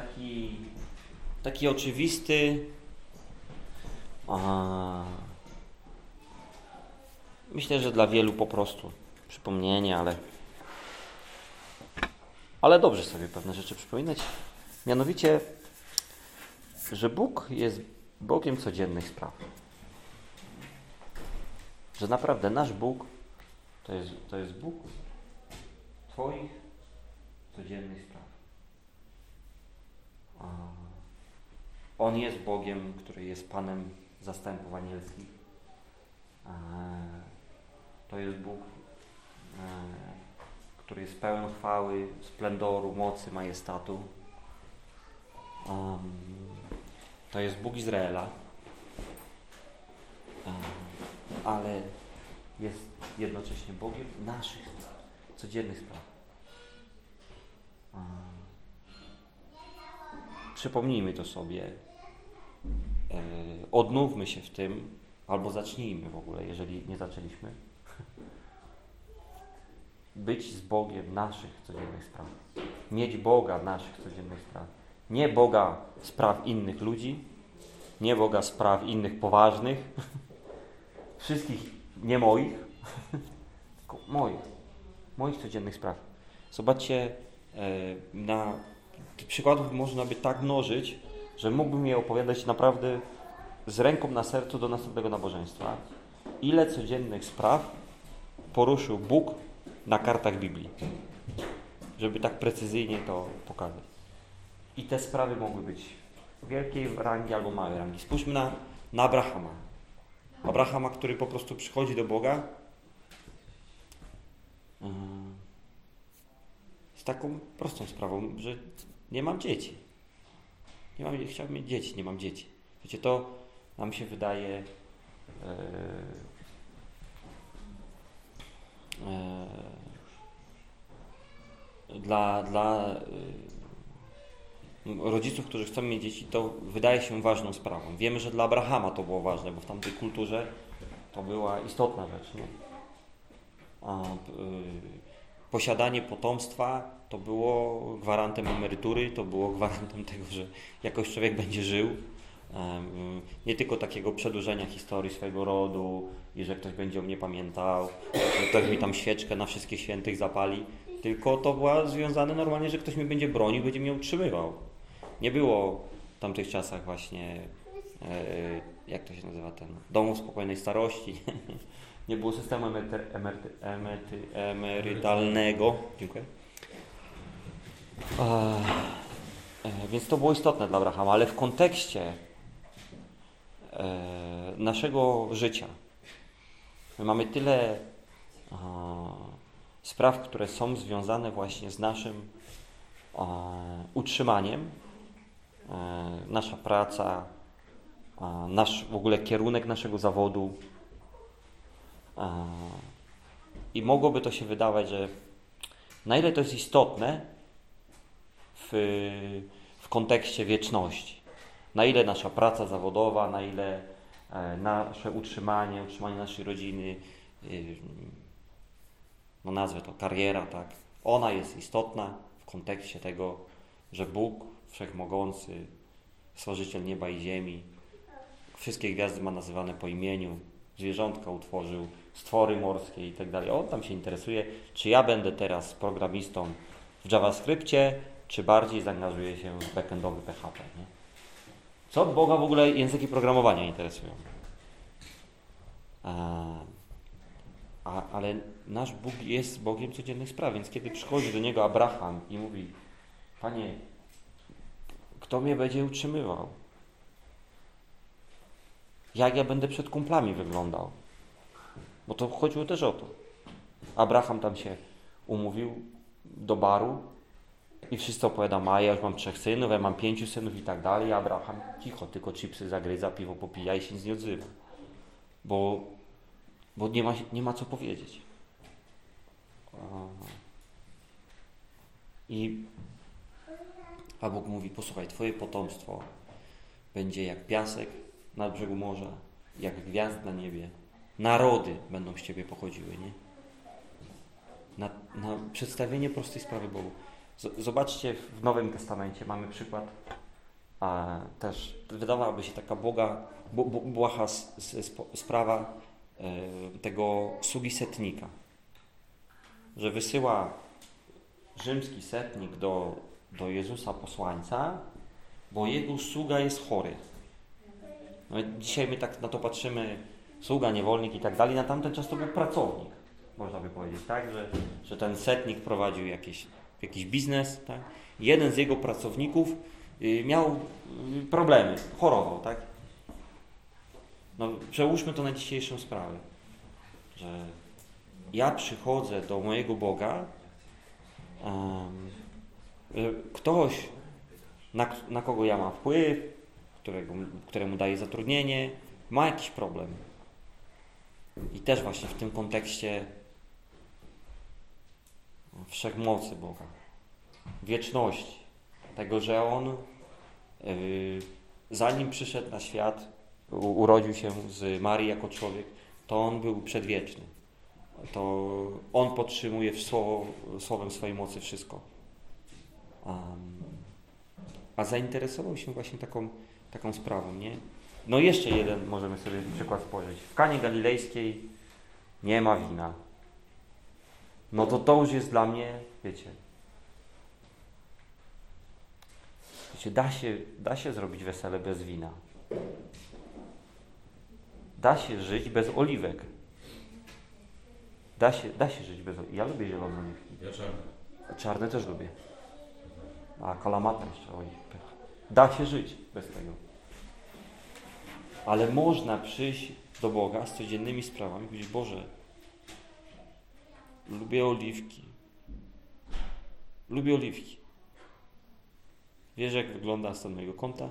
taki, 0.00 0.56
taki 1.42 1.68
oczywisty. 1.68 2.66
A, 4.28 5.04
myślę, 7.52 7.80
że 7.80 7.92
dla 7.92 8.06
wielu 8.06 8.32
po 8.32 8.46
prostu 8.46 8.92
przypomnienie, 9.28 9.96
ale, 9.96 10.16
ale 12.62 12.78
dobrze 12.78 13.04
sobie 13.04 13.28
pewne 13.28 13.54
rzeczy 13.54 13.74
przypominać. 13.74 14.18
Mianowicie, 14.86 15.40
że 16.92 17.10
Bóg 17.10 17.46
jest 17.50 17.80
Bogiem 18.20 18.56
codziennych 18.56 19.08
spraw. 19.08 19.32
Że 22.00 22.08
naprawdę 22.08 22.50
nasz 22.50 22.72
Bóg 22.72 23.06
to 23.84 23.94
jest, 23.94 24.10
to 24.28 24.36
jest 24.36 24.52
Bóg 24.52 24.74
Twoich 26.08 26.50
codziennych 27.56 28.02
spraw. 28.02 28.17
On 31.98 32.16
jest 32.16 32.38
Bogiem, 32.38 32.92
który 32.92 33.24
jest 33.24 33.50
Panem 33.50 33.90
zastępów 34.22 34.74
anielskich. 34.74 35.28
To 38.08 38.18
jest 38.18 38.38
Bóg, 38.38 38.60
który 40.78 41.02
jest 41.02 41.20
pełen 41.20 41.54
chwały, 41.54 42.08
splendoru, 42.22 42.92
mocy, 42.92 43.32
majestatu. 43.32 44.02
To 47.30 47.40
jest 47.40 47.58
Bóg 47.58 47.76
Izraela, 47.76 48.28
ale 51.44 51.82
jest 52.60 52.78
jednocześnie 53.18 53.74
Bogiem 53.74 54.06
naszych 54.26 54.68
codziennych 55.36 55.78
spraw. 55.78 56.00
Przypomnijmy 60.58 61.12
to 61.12 61.24
sobie, 61.24 61.62
e, 61.64 61.70
odnówmy 63.72 64.26
się 64.26 64.40
w 64.40 64.50
tym, 64.50 64.98
albo 65.26 65.50
zacznijmy 65.50 66.10
w 66.10 66.16
ogóle, 66.16 66.44
jeżeli 66.44 66.88
nie 66.88 66.96
zaczęliśmy. 66.96 67.52
Być 70.16 70.52
z 70.54 70.60
Bogiem 70.60 71.14
naszych 71.14 71.50
codziennych 71.66 72.04
spraw. 72.04 72.26
Mieć 72.92 73.16
Boga 73.16 73.62
naszych 73.62 73.96
codziennych 73.96 74.40
spraw. 74.50 74.66
Nie 75.10 75.28
Boga 75.28 75.76
spraw 76.02 76.46
innych 76.46 76.80
ludzi, 76.80 77.24
nie 78.00 78.16
Boga 78.16 78.42
spraw 78.42 78.84
innych 78.84 79.20
poważnych, 79.20 79.78
wszystkich 81.18 81.70
nie 82.02 82.18
moich, 82.18 82.52
tylko 83.78 83.98
moich, 84.08 84.40
moich 85.18 85.36
codziennych 85.36 85.74
spraw. 85.74 85.96
Zobaczcie, 86.52 87.16
e, 87.54 87.94
na 88.14 88.52
tych 89.16 89.26
przykładów 89.26 89.72
można 89.72 90.04
by 90.04 90.14
tak 90.14 90.42
mnożyć, 90.42 90.98
że 91.36 91.50
mógłbym 91.50 91.86
je 91.86 91.96
opowiadać 91.96 92.46
naprawdę 92.46 93.00
z 93.66 93.80
ręką 93.80 94.10
na 94.10 94.22
sercu 94.22 94.58
do 94.58 94.68
następnego 94.68 95.08
nabożeństwa. 95.08 95.76
Ile 96.42 96.66
codziennych 96.66 97.24
spraw 97.24 97.72
poruszył 98.52 98.98
Bóg 98.98 99.34
na 99.86 99.98
kartach 99.98 100.38
Biblii, 100.38 100.68
żeby 101.98 102.20
tak 102.20 102.38
precyzyjnie 102.38 102.98
to 102.98 103.26
pokazać. 103.46 103.84
I 104.76 104.82
te 104.82 104.98
sprawy 104.98 105.36
mogły 105.36 105.62
być 105.62 105.84
wielkiej 106.48 106.96
rangi 106.96 107.34
albo 107.34 107.50
małej 107.50 107.78
rangi. 107.78 108.00
Spójrzmy 108.00 108.32
na, 108.32 108.52
na 108.92 109.02
Abrahama. 109.02 109.50
Abrahama, 110.44 110.90
który 110.90 111.14
po 111.14 111.26
prostu 111.26 111.54
przychodzi 111.54 111.96
do 111.96 112.04
Boga 112.04 112.42
z 114.80 115.17
taką 117.08 117.38
prostą 117.58 117.86
sprawą, 117.86 118.32
że 118.36 118.56
nie 119.12 119.22
mam 119.22 119.40
dzieci. 119.40 119.74
Nie 120.98 121.04
mam, 121.04 121.26
chciałbym 121.26 121.54
mieć 121.54 121.68
dzieci, 121.68 121.96
nie 121.96 122.04
mam 122.04 122.18
dzieci. 122.18 122.46
Wiecie, 122.84 122.98
to 122.98 123.30
nam 123.78 123.92
się 123.92 124.06
wydaje 124.06 124.64
e, 125.44 125.56
e, 131.90 131.98
dla, 132.00 132.42
dla 132.42 132.94
e, 134.86 135.10
rodziców, 135.10 135.46
którzy 135.46 135.64
chcą 135.64 135.82
mieć 135.82 136.02
dzieci, 136.02 136.24
to 136.24 136.54
wydaje 136.62 137.02
się 137.02 137.22
ważną 137.22 137.52
sprawą. 137.52 137.96
Wiemy, 137.96 138.20
że 138.20 138.30
dla 138.30 138.44
Abrahama 138.44 138.90
to 138.90 139.02
było 139.02 139.20
ważne, 139.20 139.52
bo 139.52 139.60
w 139.60 139.66
tamtej 139.66 139.92
kulturze 139.92 140.46
to 141.12 141.22
była 141.22 141.60
istotna 141.60 142.06
rzecz. 142.06 142.34
Nie? 142.34 142.46
A, 143.82 144.02
y, 144.02 145.07
posiadanie 145.50 146.02
potomstwa 146.02 146.98
to 147.08 147.18
było 147.18 147.80
gwarantem 148.02 148.48
emerytury, 148.48 149.10
to 149.10 149.24
było 149.24 149.48
gwarantem 149.56 150.04
tego, 150.04 150.24
że 150.30 150.46
jakoś 150.82 151.12
człowiek 151.12 151.36
będzie 151.36 151.62
żył. 151.62 151.88
Nie 153.46 153.54
tylko 153.54 153.76
takiego 153.76 154.12
przedłużenia 154.12 154.66
historii 154.66 155.10
swojego 155.10 155.44
rodu 155.44 156.08
i 156.36 156.44
że 156.44 156.56
ktoś 156.56 156.72
będzie 156.72 156.98
o 156.98 157.02
mnie 157.02 157.16
pamiętał, 157.16 157.88
że 158.14 158.46
ktoś 158.48 158.70
mi 158.70 158.78
tam 158.78 158.94
świeczkę 158.94 159.36
na 159.36 159.46
wszystkich 159.46 159.80
świętych 159.80 160.16
zapali, 160.16 160.64
tylko 161.02 161.36
to 161.36 161.54
było 161.54 161.86
związane 161.86 162.34
normalnie, 162.34 162.70
że 162.70 162.78
ktoś 162.78 162.96
mnie 162.96 163.04
będzie 163.04 163.28
bronił, 163.28 163.64
będzie 163.64 163.80
mnie 163.80 163.92
utrzymywał. 163.92 164.52
Nie 165.20 165.30
było 165.30 165.80
w 166.16 166.20
tamtych 166.20 166.48
czasach 166.48 166.84
właśnie, 166.84 167.40
e, 168.02 168.60
jak 168.88 169.04
to 169.04 169.14
się 169.14 169.26
nazywa 169.26 169.50
ten, 169.50 169.68
domu 169.90 170.16
spokojnej 170.16 170.56
starości. 170.56 171.14
Nie 172.08 172.16
było 172.16 172.32
systemu 172.32 172.66
emery, 172.66 173.06
emery, 173.62 174.28
emerytalnego. 174.32 175.74
Dziękuję. 175.98 176.24
E, 178.18 178.60
więc 179.88 180.06
to 180.06 180.16
było 180.16 180.32
istotne 180.32 180.68
dla 180.68 180.78
Abrahama, 180.78 181.12
ale 181.12 181.26
w 181.26 181.36
kontekście 181.36 182.12
e, 183.72 184.54
naszego 184.58 185.28
życia 185.32 185.66
my 186.98 187.04
mamy 187.04 187.26
tyle 187.26 187.78
spraw, 189.82 190.20
które 190.20 190.48
są 190.48 190.76
związane 190.76 191.30
właśnie 191.30 191.70
z 191.70 191.78
naszym 191.78 192.28
utrzymaniem, 193.94 194.70
E, 195.68 196.10
nasza 196.28 196.56
praca, 196.56 197.24
nasz 198.48 198.84
w 198.84 198.94
ogóle 198.94 199.18
kierunek 199.18 199.66
naszego 199.66 199.98
zawodu. 199.98 200.54
I 203.74 203.82
mogłoby 203.82 204.20
to 204.20 204.30
się 204.30 204.44
wydawać, 204.44 204.88
że 204.88 205.08
na 206.06 206.18
ile 206.18 206.32
to 206.32 206.40
jest 206.40 206.54
istotne 206.54 207.20
w, 208.56 208.70
w 209.78 209.88
kontekście 209.88 210.44
wieczności. 210.44 211.20
Na 211.74 211.84
ile 211.84 212.04
nasza 212.04 212.30
praca 212.30 212.66
zawodowa, 212.66 213.30
na 213.30 213.42
ile 213.42 213.82
e, 214.30 214.56
nasze 214.56 215.10
utrzymanie, 215.10 215.82
utrzymanie 215.82 216.16
naszej 216.16 216.44
rodziny, 216.44 216.96
y, 217.44 217.76
no 219.44 219.52
nazwę 219.52 219.80
to 219.80 219.92
kariera, 219.92 220.46
tak, 220.46 220.68
ona 221.04 221.32
jest 221.32 221.56
istotna 221.56 222.14
w 222.40 222.44
kontekście 222.44 223.00
tego, 223.00 223.38
że 223.92 224.06
Bóg 224.06 224.44
Wszechmogący, 224.68 225.66
Stworzyciel 226.38 226.84
nieba 226.84 227.08
i 227.08 227.20
ziemi. 227.20 227.62
Wszystkie 228.56 228.94
gwiazdy 228.94 229.22
ma 229.22 229.30
nazywane 229.30 229.74
po 229.74 229.88
imieniu. 229.88 230.38
Zwierzątka 230.78 231.30
utworzył, 231.30 231.88
stwory 232.14 232.56
morskie 232.56 233.08
i 233.08 233.12
tak 233.12 233.30
dalej. 233.30 233.50
On 233.50 233.68
tam 233.68 233.82
się 233.82 233.94
interesuje, 233.94 234.46
czy 234.74 234.88
ja 234.88 235.02
będę 235.02 235.32
teraz 235.32 235.74
programistą 235.74 236.46
w 237.04 237.12
JavaScriptie, 237.12 237.94
czy 238.28 238.42
bardziej 238.42 238.82
zaangażuję 238.82 239.36
się 239.36 239.58
w 239.58 239.74
backendowy 239.74 240.22
PHP. 240.22 240.58
Nie? 240.78 240.84
Co 241.90 242.06
Boga 242.06 242.36
w 242.36 242.42
ogóle 242.42 242.70
języki 242.70 243.08
programowania 243.08 243.64
interesują? 243.64 244.12
A, 246.02 246.44
a, 247.84 248.02
ale 248.12 248.34
nasz 248.66 248.92
Bóg 248.92 249.22
jest 249.22 249.62
Bogiem 249.62 249.92
codziennych 249.92 250.28
spraw, 250.28 250.54
więc 250.54 250.70
kiedy 250.70 250.90
przychodzi 250.90 251.32
do 251.32 251.38
Niego 251.38 251.64
Abraham 251.64 252.20
i 252.30 252.38
mówi 252.38 252.66
Panie, 253.40 253.74
kto 255.20 255.40
mnie 255.40 255.56
będzie 255.56 255.84
utrzymywał? 255.84 256.48
Jak 259.18 259.36
ja 259.36 259.44
będę 259.44 259.68
przed 259.68 259.88
kumplami 259.90 260.34
wyglądał? 260.34 260.90
Bo 262.08 262.14
to 262.14 262.28
chodziło 262.28 262.64
też 262.64 262.82
o 262.82 262.92
to. 262.92 263.06
Abraham 263.96 264.40
tam 264.40 264.56
się 264.56 264.76
umówił 265.26 265.82
do 266.24 266.56
baru 266.56 267.02
i 267.90 267.96
wszyscy 267.96 268.26
opowiadają, 268.26 268.72
a 268.72 268.80
ja 268.80 268.92
już 268.92 269.02
mam 269.02 269.14
trzech 269.16 269.38
synów, 269.38 269.70
ja 269.70 269.78
mam 269.78 269.94
pięciu 269.94 270.26
synów 270.26 270.56
i 270.56 270.62
tak 270.62 270.82
dalej. 270.82 271.12
Abraham 271.12 271.60
cicho, 271.84 272.06
tylko 272.06 272.32
chipsy 272.32 272.68
zagryza, 272.68 273.10
piwo 273.10 273.34
popija 273.34 273.74
i 273.74 273.80
się 273.82 273.94
nic 273.94 274.04
nie 274.04 274.12
odzywa. 274.12 274.46
Bo, 275.44 275.80
bo 276.76 276.88
nie, 276.88 277.02
ma, 277.02 277.14
nie 277.32 277.42
ma 277.42 277.52
co 277.52 277.64
powiedzieć. 277.64 278.20
I 282.28 282.64
a 284.20 284.30
Bóg 284.30 284.46
mówi, 284.46 284.70
posłuchaj, 284.70 285.08
twoje 285.08 285.32
potomstwo 285.32 286.02
będzie 286.94 287.24
jak 287.24 287.46
piasek 287.46 287.88
na 288.38 288.50
brzegu 288.50 288.76
morza, 288.76 289.10
jak 289.60 289.84
gwiazd 289.84 290.24
na 290.24 290.32
niebie. 290.32 290.68
Narody 291.18 291.76
będą 291.90 292.16
z 292.16 292.22
ciebie 292.22 292.44
pochodziły, 292.44 292.88
nie? 292.88 293.12
Na, 294.78 294.90
na 295.14 295.38
przedstawienie 295.52 296.10
prostej 296.10 296.42
sprawy 296.42 296.68
Bogu. 296.68 296.90
Zobaczcie, 297.58 298.14
w 298.14 298.42
Nowym 298.42 298.72
Testamencie 298.72 299.24
mamy 299.24 299.48
przykład 299.48 299.84
a, 300.80 301.20
też, 301.38 301.78
wydawałaby 301.90 302.42
się 302.42 302.52
taka 302.52 302.76
błoga, 302.76 303.22
błaha 303.84 304.26
sprawa 305.14 305.74
e, 306.20 306.24
tego 306.82 307.30
sługi 307.40 307.70
setnika, 307.70 308.28
że 309.76 309.90
wysyła 309.90 310.52
rzymski 311.62 312.02
setnik 312.02 312.56
do, 312.56 312.96
do 313.32 313.48
Jezusa 313.48 313.94
posłańca, 313.94 314.78
bo 315.52 315.66
jego 315.66 315.98
sługa 315.98 316.40
jest 316.40 316.68
chory. 316.68 316.94
No, 318.30 318.36
dzisiaj 318.58 318.88
my 318.88 318.96
tak 318.96 319.22
na 319.22 319.28
to 319.28 319.38
patrzymy, 319.38 319.98
sługa, 320.40 320.70
niewolnik 320.70 321.14
i 321.14 321.20
tak 321.20 321.36
dalej, 321.36 321.54
na 321.54 321.64
tamten 321.64 321.94
czas 321.94 322.08
to 322.08 322.16
był 322.16 322.26
pracownik, 322.26 322.88
można 323.38 323.60
by 323.60 323.70
powiedzieć, 323.70 324.00
tak, 324.08 324.32
że, 324.32 324.48
że 324.84 324.96
ten 324.96 325.16
setnik 325.16 325.60
prowadził 325.60 326.06
jakieś, 326.06 326.46
jakiś 326.82 327.06
biznes, 327.06 327.64
tak. 327.66 327.80
Jeden 328.20 328.52
z 328.52 328.56
jego 328.56 328.76
pracowników 328.76 329.48
y, 330.02 330.24
miał 330.24 330.56
y, 331.22 331.26
problemy, 331.30 331.76
chorował, 332.00 332.38
tak. 332.38 332.56
No, 334.38 334.48
przełóżmy 334.70 335.12
to 335.12 335.22
na 335.22 335.32
dzisiejszą 335.32 335.78
sprawę, 335.78 336.16
że 337.16 337.46
ja 338.32 338.50
przychodzę 338.50 339.20
do 339.20 339.40
mojego 339.40 339.74
Boga, 339.74 340.24
um, 341.44 342.10
ktoś, 343.32 343.88
na, 344.74 344.96
na 345.08 345.22
kogo 345.22 345.44
ja 345.44 345.58
mam 345.58 345.72
wpływ, 345.72 346.37
którego, 346.88 347.14
któremu 347.46 347.76
daje 347.76 347.96
zatrudnienie, 347.96 348.70
ma 349.10 349.26
jakiś 349.26 349.50
problem. 349.50 349.88
I 351.54 351.60
też 351.60 351.82
właśnie 351.82 352.08
w 352.08 352.14
tym 352.14 352.30
kontekście 352.30 353.04
wszechmocy 355.66 356.36
Boga, 356.36 356.64
wieczności, 357.62 358.38
tego, 358.96 359.20
że 359.20 359.42
On 359.42 359.76
yy, 360.64 361.18
zanim 361.70 362.10
przyszedł 362.10 362.50
na 362.50 362.60
świat, 362.60 363.08
urodził 363.50 364.14
się 364.14 364.30
z 364.50 364.82
Marii 364.82 365.08
jako 365.08 365.28
człowiek, 365.28 365.66
to 366.06 366.20
On 366.20 366.40
był 366.40 366.62
przedwieczny. 366.62 367.22
To 368.12 368.46
On 368.92 369.14
podtrzymuje 369.14 369.72
w 369.72 369.82
słowo, 369.82 370.26
słowem 370.60 370.90
swojej 370.90 371.14
mocy 371.14 371.40
wszystko. 371.40 371.80
Um, 373.06 373.58
a 374.78 374.84
zainteresował 374.84 375.56
się 375.56 375.72
właśnie 375.72 375.98
taką, 375.98 376.28
taką 376.70 376.92
sprawą, 376.92 377.34
nie? 377.34 377.56
No 378.06 378.18
jeszcze 378.18 378.50
jeden 378.50 378.86
możemy 378.86 379.18
sobie 379.18 379.42
przykład 379.54 379.82
spojrzeć. 379.82 380.18
W 380.18 380.34
Kanie 380.34 380.58
Galilejskiej 380.58 381.48
nie 382.22 382.40
ma 382.40 382.56
wina. 382.56 382.92
No 384.52 384.66
to 384.66 384.78
to 384.78 385.00
już 385.00 385.12
jest 385.12 385.30
dla 385.30 385.46
mnie, 385.46 385.80
wiecie, 386.04 386.30
wiecie 389.74 389.90
da, 389.90 390.10
się, 390.10 390.36
da 390.58 390.76
się 390.76 390.92
zrobić 390.92 391.24
wesele 391.24 391.58
bez 391.58 391.82
wina. 391.82 392.10
Da 394.78 394.96
się 394.96 395.22
żyć 395.22 395.48
bez 395.48 395.68
oliwek. 395.76 396.22
Da 398.18 398.32
się, 398.32 398.48
da 398.48 398.70
się 398.70 398.84
żyć 398.84 399.02
bez 399.02 399.18
oliwek. 399.18 399.34
Ja 399.34 399.44
lubię 399.44 399.66
zielone 399.66 399.98
oliwki. 399.98 400.44
Ja 400.44 400.52
czarne. 400.52 401.36
Czarne 401.36 401.68
też 401.68 401.86
lubię. 401.86 402.08
A 403.42 403.54
kalamata 403.54 404.06
jeszcze, 404.06 404.32
oj. 404.34 404.44
Da 405.30 405.52
się 405.52 405.66
żyć 405.66 405.96
bez 406.14 406.28
tego. 406.28 406.52
Ale 408.46 408.72
można 408.72 409.18
przyjść 409.18 409.72
do 410.02 410.10
Boga 410.10 410.46
z 410.46 410.56
codziennymi 410.56 411.02
sprawami 411.02 411.44
i 411.44 411.48
powiedzieć, 411.48 411.68
Boże, 411.68 412.04
lubię 414.08 414.46
oliwki. 414.46 415.02
Lubię 416.90 417.14
oliwki. 417.14 417.56
Wiesz, 419.36 419.54
jak 419.54 419.72
wygląda 419.72 420.14
stan 420.14 420.34
mojego 420.34 420.54
konta? 420.54 420.88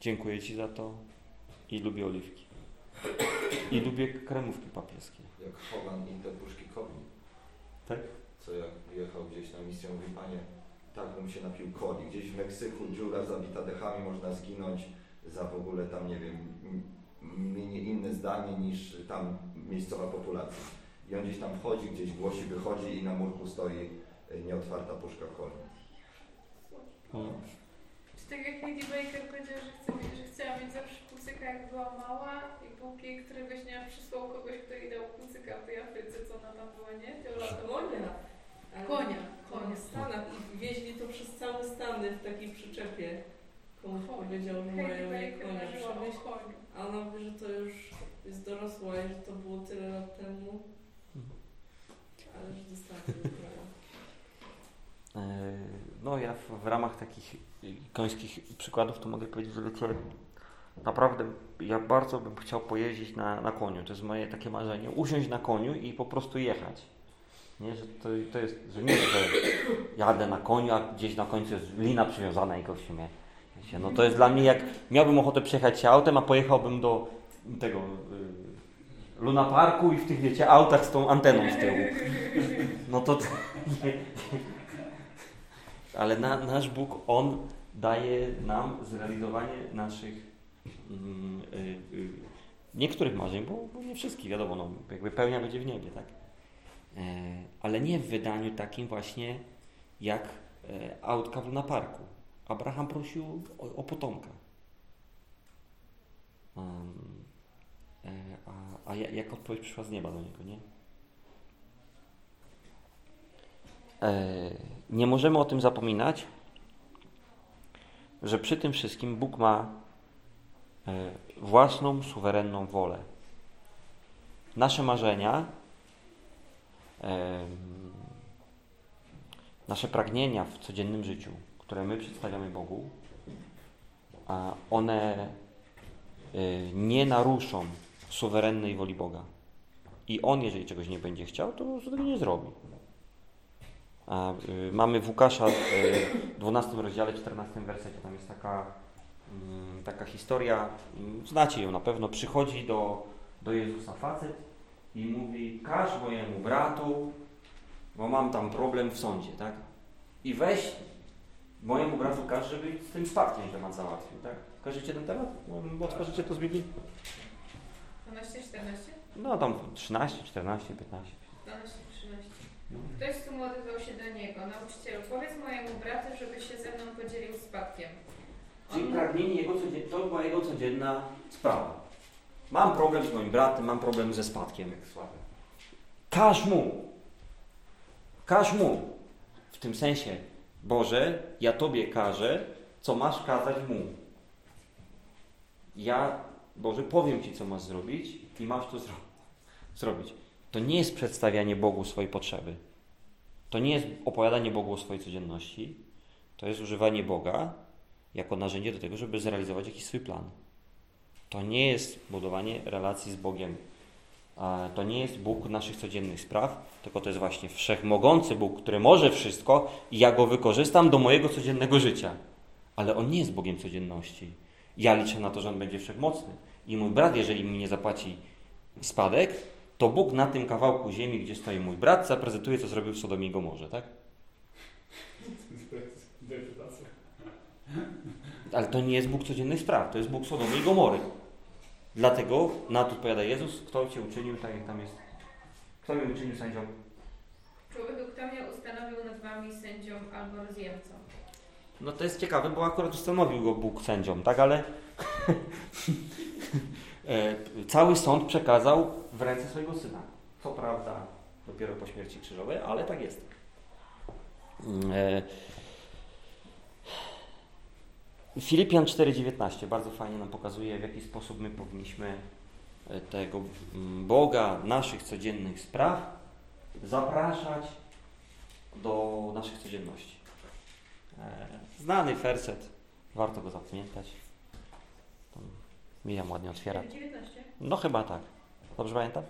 Dziękuję 0.00 0.40
Ci 0.40 0.54
za 0.54 0.68
to 0.68 0.94
i 1.70 1.78
lubię 1.78 2.06
oliwki. 2.06 2.44
I 3.70 3.80
lubię 3.80 4.08
kremówki 4.08 4.66
papieskie. 4.74 5.22
Jak 5.46 5.56
Hogan 5.56 6.02
i 6.08 6.22
te 6.22 6.30
puszki. 6.30 6.64
Tak? 7.88 7.98
Co 8.40 8.52
jak 8.52 8.70
jechał 8.96 9.24
gdzieś 9.24 9.52
na 9.52 9.60
misję, 9.60 9.88
mówi, 9.88 10.14
Panie, 10.14 10.38
tak 10.98 11.14
bym 11.14 11.28
się 11.30 11.40
napił 11.42 11.72
coli. 11.72 12.08
Gdzieś 12.10 12.30
w 12.30 12.36
Meksyku 12.36 12.88
dziura 12.88 13.24
zabita 13.24 13.62
dechami, 13.62 14.04
można 14.04 14.32
zginąć 14.32 14.80
za 15.26 15.44
w 15.44 15.56
ogóle 15.56 15.86
tam, 15.86 16.08
nie 16.08 16.18
wiem, 16.18 16.36
inne 17.72 18.14
zdanie 18.14 18.58
niż 18.58 18.96
tam 19.08 19.38
miejscowa 19.70 20.06
populacja. 20.06 20.64
I 21.10 21.16
on 21.16 21.22
gdzieś 21.24 21.38
tam 21.38 21.58
wchodzi, 21.58 21.90
gdzieś 21.90 22.12
głosi, 22.12 22.42
wychodzi 22.44 22.98
i 22.98 23.02
na 23.02 23.14
murku 23.14 23.46
stoi 23.46 23.90
e, 24.30 24.38
nieotwarta 24.38 24.94
puszka 24.94 25.26
coli. 25.36 25.52
Hmm. 27.12 27.32
Czy 28.16 28.24
tak 28.30 28.38
jak 28.48 28.62
Lady 28.62 28.84
Baker 28.92 29.22
powiedziała, 29.30 29.60
że, 29.60 29.72
chce, 29.78 29.92
że 30.16 30.24
chciała 30.32 30.58
mieć 30.58 30.72
zawsze 30.72 30.98
kucyka 31.10 31.44
jak 31.44 31.70
była 31.70 31.98
mała 31.98 32.34
i 32.66 32.76
póki 32.80 33.24
któregoś 33.24 33.64
dnia 33.64 33.86
przysłał 33.88 34.28
kogoś, 34.28 34.58
kto 34.64 34.74
jej 34.74 34.90
dał 34.90 35.04
kucyka 35.18 35.56
w 35.56 35.66
tej 35.66 35.76
Afryce, 35.80 36.26
co 36.26 36.34
ona 36.38 36.52
tam 36.52 36.68
była, 36.76 36.92
nie? 36.92 37.12
Konia. 37.68 38.08
Konia. 38.86 39.16
Konia 39.50 39.76
w 39.76 39.78
Stanach 39.78 40.24
i 40.54 40.58
wieźli 40.58 40.94
to 40.94 41.08
przez 41.08 41.36
całe 41.36 41.64
Stany 41.64 42.10
w 42.10 42.22
takiej 42.22 42.48
przyczepie. 42.48 43.22
Komuś 43.82 44.02
powiedział, 44.04 44.54
że 44.64 44.82
mają 44.82 45.12
jej 45.12 45.32
konia 45.32 45.60
przewieźć. 45.60 46.18
A 46.78 46.86
ona 46.86 47.00
mówi, 47.00 47.24
że 47.24 47.30
to 47.30 47.52
już 47.52 47.72
jest 48.24 48.44
dorosła 48.44 48.94
i 48.94 49.08
że 49.08 49.14
to 49.14 49.32
było 49.32 49.58
tyle 49.58 49.88
lat 49.88 50.18
temu. 50.18 50.62
Ale 52.34 52.54
że 52.54 52.62
dostała 52.70 53.00
e, 55.16 55.58
No 56.02 56.18
ja 56.18 56.34
w, 56.34 56.62
w, 56.62 56.66
ramach 56.66 56.96
takich 56.96 57.36
końskich 57.92 58.56
przykładów 58.58 58.98
to 58.98 59.08
mogę 59.08 59.26
powiedzieć, 59.26 59.54
że 59.54 59.62
wiecie, 59.62 59.86
naprawdę 60.84 61.24
ja 61.60 61.78
bardzo 61.78 62.20
bym 62.20 62.36
chciał 62.36 62.60
pojeździć 62.60 63.16
na, 63.16 63.40
na 63.40 63.52
koniu. 63.52 63.84
To 63.84 63.92
jest 63.92 64.02
moje 64.02 64.26
takie 64.26 64.50
marzenie. 64.50 64.90
Usiąść 64.90 65.28
na 65.28 65.38
koniu 65.38 65.74
i 65.74 65.92
po 65.92 66.04
prostu 66.04 66.38
jechać. 66.38 66.82
Nie, 67.60 67.76
że 67.76 67.86
to, 67.86 68.08
to 68.32 68.38
jest, 68.38 68.56
że 68.74 68.82
nie, 68.82 68.96
że 68.96 69.18
jadę 69.96 70.26
na 70.26 70.36
koniu, 70.36 70.72
a 70.72 70.80
gdzieś 70.80 71.16
na 71.16 71.26
końcu 71.26 71.54
jest 71.54 71.78
lina 71.78 72.04
przywiązana 72.04 72.58
i 72.58 72.62
gościu 72.62 72.92
mnie. 72.92 73.08
Wiecie, 73.56 73.78
no 73.78 73.90
to 73.90 74.04
jest 74.04 74.16
dla 74.16 74.28
mnie 74.28 74.42
jak 74.42 74.58
miałbym 74.90 75.18
ochotę 75.18 75.40
przejechać 75.40 75.80
się 75.80 75.90
autem, 75.90 76.16
a 76.16 76.22
pojechałbym 76.22 76.80
do 76.80 77.08
tego 77.60 77.78
y, 77.78 77.82
Luna 79.20 79.44
Parku 79.44 79.92
i 79.92 79.96
w 79.96 80.08
tych, 80.08 80.20
wiecie, 80.20 80.48
autach 80.48 80.84
z 80.84 80.90
tą 80.90 81.08
anteną 81.08 81.52
z 81.52 81.56
tyłu. 81.56 81.76
No 82.88 83.00
to... 83.00 83.18
Ale 85.98 86.18
na, 86.18 86.36
nasz 86.36 86.68
Bóg, 86.68 87.02
On 87.06 87.38
daje 87.74 88.28
nam 88.46 88.76
zrealizowanie 88.82 89.54
naszych 89.72 90.14
mm, 90.90 91.42
y, 91.52 91.96
y, 91.96 92.08
niektórych 92.74 93.16
marzeń, 93.16 93.44
bo, 93.44 93.68
bo, 93.74 93.82
nie 93.82 93.94
wszystkich, 93.94 94.30
wiadomo, 94.30 94.56
no, 94.56 94.70
jakby 94.90 95.10
pełnia 95.10 95.40
będzie 95.40 95.60
w 95.60 95.66
niebie, 95.66 95.90
tak? 95.90 96.04
E, 96.98 97.00
ale 97.60 97.80
nie 97.80 97.98
w 97.98 98.08
wydaniu 98.08 98.54
takim 98.54 98.88
właśnie 98.88 99.38
jak 100.00 100.28
e, 100.68 100.96
autka 101.02 101.40
w 101.40 101.62
Parku. 101.62 102.02
Abraham 102.48 102.88
prosił 102.88 103.42
o, 103.58 103.62
o 103.76 103.82
potomka. 103.82 104.30
Um, 106.56 107.24
a, 108.46 108.90
a 108.90 108.94
jak 108.94 109.32
odpowiedź 109.32 109.62
przyszła 109.62 109.84
z 109.84 109.90
nieba 109.90 110.10
do 110.10 110.20
niego, 110.20 110.44
nie? 110.44 110.58
Nie 114.90 115.06
możemy 115.06 115.38
o 115.38 115.44
tym 115.44 115.60
zapominać, 115.60 116.26
że 118.22 118.38
przy 118.38 118.56
tym 118.56 118.72
wszystkim 118.72 119.16
Bóg 119.16 119.38
ma 119.38 119.72
własną, 121.36 122.02
suwerenną 122.02 122.66
wolę. 122.66 122.98
Nasze 124.56 124.82
marzenia 124.82 125.46
nasze 129.68 129.88
pragnienia 129.88 130.44
w 130.44 130.58
codziennym 130.58 131.04
życiu, 131.04 131.30
które 131.58 131.84
my 131.84 131.96
przedstawiamy 131.96 132.50
Bogu, 132.50 132.90
one 134.70 135.28
y, 136.34 136.70
nie 136.74 137.06
naruszą 137.06 137.66
suwerennej 138.08 138.76
woli 138.76 138.94
Boga. 138.94 139.22
I 140.08 140.22
On, 140.22 140.42
jeżeli 140.42 140.66
czegoś 140.66 140.88
nie 140.88 140.98
będzie 140.98 141.24
chciał, 141.24 141.52
to 141.52 141.64
tego 141.90 142.02
nie 142.02 142.18
zrobi. 142.18 142.46
Y, 144.48 144.72
mamy 144.72 145.00
w 145.00 145.08
Łukasza 145.08 145.48
y, 145.48 145.52
w 146.34 146.38
12 146.38 146.82
rozdziale, 146.82 147.12
14 147.14 147.60
wersecie, 147.60 147.98
tam 148.02 148.14
jest 148.14 148.28
taka, 148.28 148.66
y, 149.80 149.84
taka 149.84 150.04
historia, 150.04 150.68
znacie 151.26 151.62
ją 151.62 151.70
na 151.70 151.80
pewno, 151.80 152.08
przychodzi 152.08 152.66
do, 152.66 153.06
do 153.42 153.52
Jezusa 153.52 153.92
facet 153.92 154.47
i 154.94 155.04
mówi, 155.04 155.60
każ 155.64 155.90
mojemu 156.02 156.38
bratu, 156.38 157.12
bo 157.96 158.08
mam 158.08 158.30
tam 158.32 158.50
problem 158.50 158.90
w 158.90 158.98
sądzie, 158.98 159.30
tak? 159.38 159.52
I 160.24 160.34
weź 160.34 160.72
mojemu 161.62 161.96
bratu 161.96 162.22
każ, 162.22 162.50
żeby 162.50 162.78
z 162.88 162.92
tym 162.92 163.06
spadkiem 163.06 163.48
temat 163.48 163.74
załatwił, 163.74 164.18
tak? 164.22 164.34
Każecie 164.64 164.94
ten 164.94 165.06
temat? 165.06 165.26
Bo 165.72 165.84
otworzycie 165.84 166.24
to 166.24 166.34
z 166.34 166.38
Biblii? 166.38 166.64
12, 168.06 168.42
14? 168.42 168.92
No 169.16 169.38
tam 169.38 169.54
13, 169.74 170.24
14, 170.24 170.74
15. 170.74 171.12
12, 171.46 171.78
13. 171.90 172.30
Ktoś 172.96 173.16
tu 173.28 173.42
odezwał 173.42 173.80
się 173.80 173.92
do 173.94 174.18
niego. 174.18 174.40
Nauczycielu, 174.46 175.02
powiedz 175.10 175.32
mojemu 175.44 175.68
bratu, 175.82 176.16
żeby 176.18 176.40
się 176.40 176.56
ze 176.58 176.68
mną 176.72 176.96
podzielił 177.02 177.38
spadkiem. 177.38 177.88
Czyli 178.72 178.84
On- 178.86 178.92
pragnienie 178.92 179.34
jego 179.34 179.54
codzien- 179.54 179.88
to 179.90 179.98
była 179.98 180.22
jego 180.24 180.40
codzienna 180.40 181.02
sprawa. 181.30 181.87
Mam 182.50 182.76
problem 182.76 183.06
z 183.06 183.12
moim 183.12 183.30
bratem, 183.30 183.64
mam 183.64 183.78
problem 183.78 184.14
ze 184.14 184.24
spadkiem. 184.24 184.72
Każ 186.10 186.44
mu. 186.44 186.84
Każ 188.26 188.52
mu. 188.52 188.80
W 189.52 189.58
tym 189.58 189.74
sensie, 189.74 190.16
Boże, 190.64 191.22
ja 191.40 191.52
Tobie 191.52 191.88
każę, 191.88 192.44
co 192.80 192.94
masz 192.94 193.22
kazać 193.22 193.56
mu. 193.68 193.74
Ja, 195.76 196.20
Boże, 196.56 196.82
powiem 196.82 197.22
Ci, 197.22 197.32
co 197.32 197.44
masz 197.44 197.62
zrobić 197.62 198.08
i 198.40 198.44
masz 198.44 198.66
to 198.66 198.78
zro 198.78 198.94
zrobić. 199.76 200.14
To 200.50 200.58
nie 200.58 200.78
jest 200.78 200.94
przedstawianie 200.94 201.56
Bogu 201.56 201.84
swojej 201.84 202.10
potrzeby. 202.10 202.56
To 203.50 203.58
nie 203.58 203.74
jest 203.74 203.86
opowiadanie 204.04 204.50
Bogu 204.50 204.72
o 204.72 204.76
swojej 204.76 205.02
codzienności. 205.02 205.76
To 206.36 206.46
jest 206.46 206.60
używanie 206.60 207.02
Boga 207.02 207.52
jako 208.14 208.36
narzędzie 208.36 208.72
do 208.72 208.78
tego, 208.78 208.96
żeby 208.96 209.20
zrealizować 209.20 209.66
jakiś 209.66 209.84
swój 209.84 210.00
plan. 210.00 210.30
To 211.28 211.42
nie 211.42 211.66
jest 211.66 211.98
budowanie 212.10 212.60
relacji 212.64 213.12
z 213.12 213.16
Bogiem 213.16 213.56
to 214.74 214.82
nie 214.82 215.00
jest 215.00 215.18
Bóg 215.18 215.48
naszych 215.48 215.76
codziennych 215.76 216.20
spraw, 216.20 216.80
tylko 216.82 217.00
to 217.00 217.08
jest 217.08 217.18
właśnie 217.18 217.48
wszechmogący 217.48 218.34
Bóg, 218.34 218.62
który 218.62 218.80
może 218.80 219.10
wszystko 219.10 219.72
i 219.90 219.98
ja 219.98 220.12
go 220.12 220.26
wykorzystam 220.26 220.90
do 220.90 220.98
mojego 220.98 221.28
codziennego 221.28 221.80
życia. 221.80 222.14
Ale 222.76 222.96
on 222.96 223.10
nie 223.10 223.18
jest 223.18 223.32
Bogiem 223.32 223.58
codzienności. 223.58 224.30
Ja 224.76 224.94
liczę 224.94 225.20
na 225.20 225.30
to, 225.30 225.40
że 225.40 225.48
on 225.48 225.58
będzie 225.58 225.78
wszechmocny. 225.78 226.34
I 226.66 226.76
mój 226.76 226.90
brat, 226.90 227.16
jeżeli 227.16 227.44
mi 227.44 227.58
nie 227.58 227.68
zapłaci 227.68 228.16
spadek, 228.80 229.34
to 229.78 229.88
Bóg 229.88 230.12
na 230.12 230.26
tym 230.26 230.46
kawałku 230.46 230.90
ziemi, 230.90 231.20
gdzie 231.20 231.34
stoi 231.34 231.60
mój 231.60 231.76
brat, 231.76 232.08
zaprezentuje, 232.08 232.58
co 232.58 232.68
zrobił 232.68 232.92
w 232.92 232.98
Sodomie 232.98 233.26
i 233.26 233.30
Gomorze, 233.30 233.68
tak? 233.68 233.84
Ale 238.52 238.66
to 238.66 238.80
nie 238.80 238.94
jest 238.94 239.08
Bóg 239.08 239.24
codziennych 239.24 239.60
spraw, 239.60 239.92
to 239.92 239.98
jest 239.98 240.10
Bóg 240.10 240.26
Sodomy 240.26 240.58
i 240.58 240.62
Gomory. 240.62 240.98
Dlatego 241.98 242.50
na 242.70 242.84
to 242.84 242.90
odpowiada 242.92 243.22
Jezus, 243.22 243.62
kto 243.66 243.88
Cię 243.88 244.00
uczynił, 244.00 244.36
tak 244.36 244.54
jak 244.54 244.66
tam 244.66 244.80
jest. 244.80 244.94
Kto 245.82 245.94
mnie 245.94 246.14
uczynił 246.14 246.36
sędzią? 246.36 246.66
Człowieku, 247.72 248.12
kto 248.12 248.26
mnie 248.26 248.40
ustanowił 248.56 249.04
nad 249.04 249.20
wami 249.20 249.52
sędzią 249.52 249.94
albo 250.14 250.36
rozjemcą? 250.36 250.90
No 251.80 251.92
to 251.92 252.04
jest 252.04 252.20
ciekawe, 252.20 252.50
bo 252.50 252.66
akurat 252.66 252.94
ustanowił 252.94 253.42
go 253.42 253.54
Bóg 253.54 253.82
sędzią, 253.82 254.22
tak? 254.22 254.38
Ale 254.38 254.56
e, 257.08 257.34
cały 257.68 257.96
sąd 257.96 258.24
przekazał 258.24 258.90
w 259.12 259.22
ręce 259.22 259.48
swojego 259.48 259.74
syna. 259.74 260.02
Co 260.42 260.50
prawda 260.50 261.06
dopiero 261.46 261.74
po 261.74 261.86
śmierci 261.86 262.20
krzyżowej, 262.20 262.58
ale 262.58 262.84
tak 262.84 263.00
jest. 263.00 263.20
E, 264.92 265.22
Filipian 268.40 268.84
4,19 268.84 269.66
bardzo 269.66 269.90
fajnie 269.90 270.18
nam 270.18 270.28
pokazuje, 270.28 270.78
w 270.78 270.82
jaki 270.82 271.00
sposób 271.00 271.40
my 271.40 271.50
powinniśmy 271.50 272.14
e, 272.90 273.00
tego 273.00 273.42
mm, 273.74 274.06
Boga 274.06 274.60
naszych 274.64 275.02
codziennych 275.02 275.60
spraw 275.60 276.18
zapraszać 276.84 277.64
do 278.76 279.22
naszych 279.34 279.58
codzienności. 279.58 280.16
E, 281.18 281.46
Znany 281.78 282.14
werset, 282.14 282.68
warto 283.14 283.40
go 283.40 283.50
zapamiętać. 283.50 284.06
Miriam 286.04 286.30
ładnie 286.30 286.50
otwiera. 286.50 286.82
19. 286.92 287.44
No 287.60 287.76
chyba 287.76 288.02
tak. 288.02 288.20
Dobrze 288.76 288.94
pamiętam? 288.94 289.22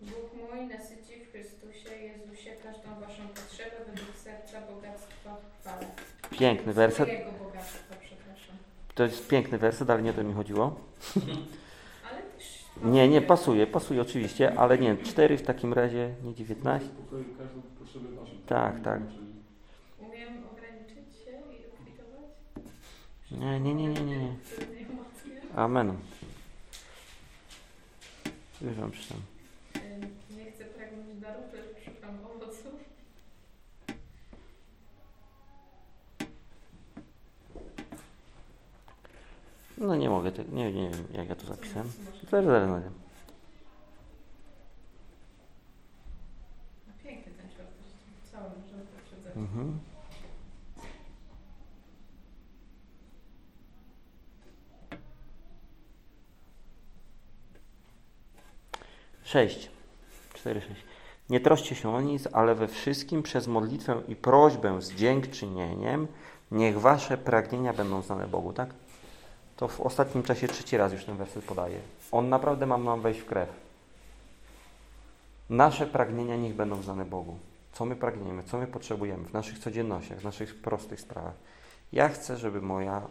Bóg 0.00 0.50
mój 0.50 0.66
nasyci 0.66 1.24
w 1.24 1.30
Chrystusie 1.30 1.90
Jezusie 1.96 2.50
każdą 2.62 3.00
waszą 3.00 3.28
potrzebę 3.28 3.76
według 3.86 4.16
serca 4.16 4.60
bogactwa 4.60 5.36
chwały. 5.60 5.86
Piękny 6.30 6.72
werset. 6.72 7.08
To 8.94 9.02
jest 9.02 9.28
piękny 9.28 9.58
werset, 9.58 9.90
ale 9.90 10.02
nie 10.02 10.10
o 10.10 10.12
to 10.12 10.24
mi 10.24 10.34
chodziło. 10.34 10.80
Nie, 12.82 13.08
nie, 13.08 13.20
pasuje, 13.20 13.66
pasuje 13.66 14.02
oczywiście, 14.02 14.58
ale 14.58 14.78
nie, 14.78 14.96
4 14.96 15.38
w 15.38 15.42
takim 15.42 15.72
razie, 15.72 16.14
nie 16.24 16.34
19. 16.34 16.88
Uspokoi 16.88 17.24
każdą 17.38 17.62
potrzebę 17.78 18.08
naszą. 18.08 18.32
Tak, 18.46 18.82
tak. 18.82 19.00
Umiem 19.98 20.44
ograniczyć 20.52 21.16
się 21.24 21.30
i 21.30 21.66
ukwitować? 21.72 22.30
Nie, 23.30 23.60
nie, 23.60 23.74
nie, 23.74 23.88
nie, 23.88 24.00
nie. 24.00 24.18
nie. 24.18 24.36
Amen. 25.56 25.96
Już 28.62 28.74
wam 28.74 28.90
przeczytam. 28.90 29.31
No 39.82 39.96
nie 39.96 40.10
mogę, 40.10 40.32
nie, 40.52 40.72
nie 40.72 40.90
wiem 40.90 41.04
jak 41.12 41.28
ja 41.28 41.34
to 41.34 41.46
zapisałem. 41.46 41.92
Zaraz, 42.30 42.46
zaraz 42.46 42.68
znajdę. 42.68 42.90
Piękny 47.04 47.32
ten 47.32 47.50
czwarty 47.50 47.72
cały 48.32 48.44
możemy 48.44 48.84
to. 49.34 49.40
Mhm. 49.40 49.78
Sześć. 59.24 59.70
Cztery, 60.34 60.60
sześć. 60.60 60.84
Nie 61.30 61.40
troszcie 61.40 61.74
się 61.74 61.94
o 61.94 62.00
nic, 62.00 62.28
ale 62.32 62.54
we 62.54 62.68
wszystkim 62.68 63.22
przez 63.22 63.46
modlitwę 63.46 64.02
i 64.08 64.16
prośbę 64.16 64.82
z 64.82 64.94
dziękczynieniem 64.94 66.08
niech 66.50 66.80
wasze 66.80 67.18
pragnienia 67.18 67.72
będą 67.72 68.02
znane 68.02 68.26
Bogu, 68.26 68.52
tak? 68.52 68.74
To 69.56 69.68
w 69.68 69.80
ostatnim 69.80 70.22
czasie 70.22 70.48
trzeci 70.48 70.76
raz 70.76 70.92
już 70.92 71.04
ten 71.04 71.16
werset 71.16 71.44
podaje. 71.44 71.80
On 72.12 72.28
naprawdę 72.28 72.66
ma 72.66 72.78
nam 72.78 73.00
wejść 73.00 73.20
w 73.20 73.26
krew. 73.26 73.48
Nasze 75.50 75.86
pragnienia 75.86 76.36
niech 76.36 76.54
będą 76.54 76.82
znane 76.82 77.04
Bogu 77.04 77.38
co 77.72 77.84
my 77.84 77.96
pragniemy, 77.96 78.42
co 78.42 78.58
my 78.58 78.66
potrzebujemy 78.66 79.24
w 79.24 79.32
naszych 79.32 79.58
codziennościach, 79.58 80.18
w 80.18 80.24
naszych 80.24 80.60
prostych 80.60 81.00
sprawach. 81.00 81.34
Ja 81.92 82.08
chcę, 82.08 82.36
żeby 82.36 82.62
moja 82.62 83.08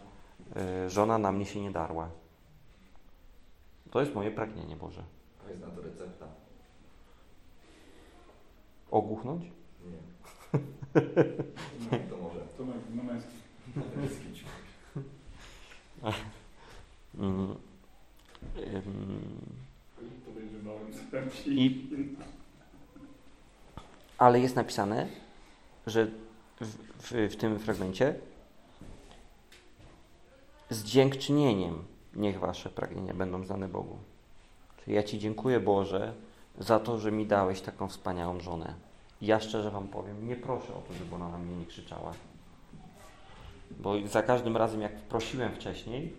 y, 0.86 0.90
żona 0.90 1.18
na 1.18 1.32
mnie 1.32 1.46
się 1.46 1.60
nie 1.60 1.70
darła. 1.70 2.08
To 3.90 4.00
jest 4.00 4.14
moje 4.14 4.30
pragnienie, 4.30 4.76
Boże. 4.76 5.02
To 5.42 5.48
jest 5.50 5.60
na 5.60 5.66
to 5.66 5.82
recepta. 5.82 6.26
Ogłuchnąć? 8.90 9.44
Nie. 9.84 9.98
To 12.10 12.16
może. 12.16 12.40
To 12.58 12.64
męski. 13.04 13.36
Męski 13.96 14.44
Mm. 14.96 15.08
Ym, 15.12 15.28
To 15.28 15.36
będzie 15.36 15.42
małym 15.44 15.60
zręcznikiem. 15.60 15.88
I, 21.46 21.86
ale 24.18 24.40
jest 24.40 24.56
napisane, 24.56 25.08
że 25.86 26.06
w, 26.60 26.66
w, 26.98 27.32
w 27.32 27.36
tym 27.36 27.58
fragmencie 27.58 28.14
z 30.70 30.84
dziękczynieniem 30.84 31.84
niech 32.14 32.38
wasze 32.38 32.70
pragnienia 32.70 33.14
będą 33.14 33.44
znane 33.44 33.68
Bogu. 33.68 33.98
Czyli 34.84 34.96
ja 34.96 35.02
Ci 35.02 35.18
dziękuję 35.18 35.60
Boże 35.60 36.14
za 36.58 36.80
to, 36.80 36.98
że 36.98 37.12
mi 37.12 37.26
dałeś 37.26 37.60
taką 37.60 37.88
wspaniałą 37.88 38.40
żonę. 38.40 38.74
Ja 39.22 39.40
szczerze 39.40 39.70
Wam 39.70 39.88
powiem, 39.88 40.28
nie 40.28 40.36
proszę 40.36 40.74
o 40.74 40.80
to, 40.80 40.94
żeby 40.94 41.14
ona 41.14 41.28
na 41.28 41.38
mnie 41.38 41.56
nie 41.56 41.66
krzyczała. 41.66 42.12
Bo 43.80 44.06
za 44.06 44.22
każdym 44.22 44.56
razem, 44.56 44.80
jak 44.80 44.96
prosiłem 44.96 45.54
wcześniej, 45.54 46.12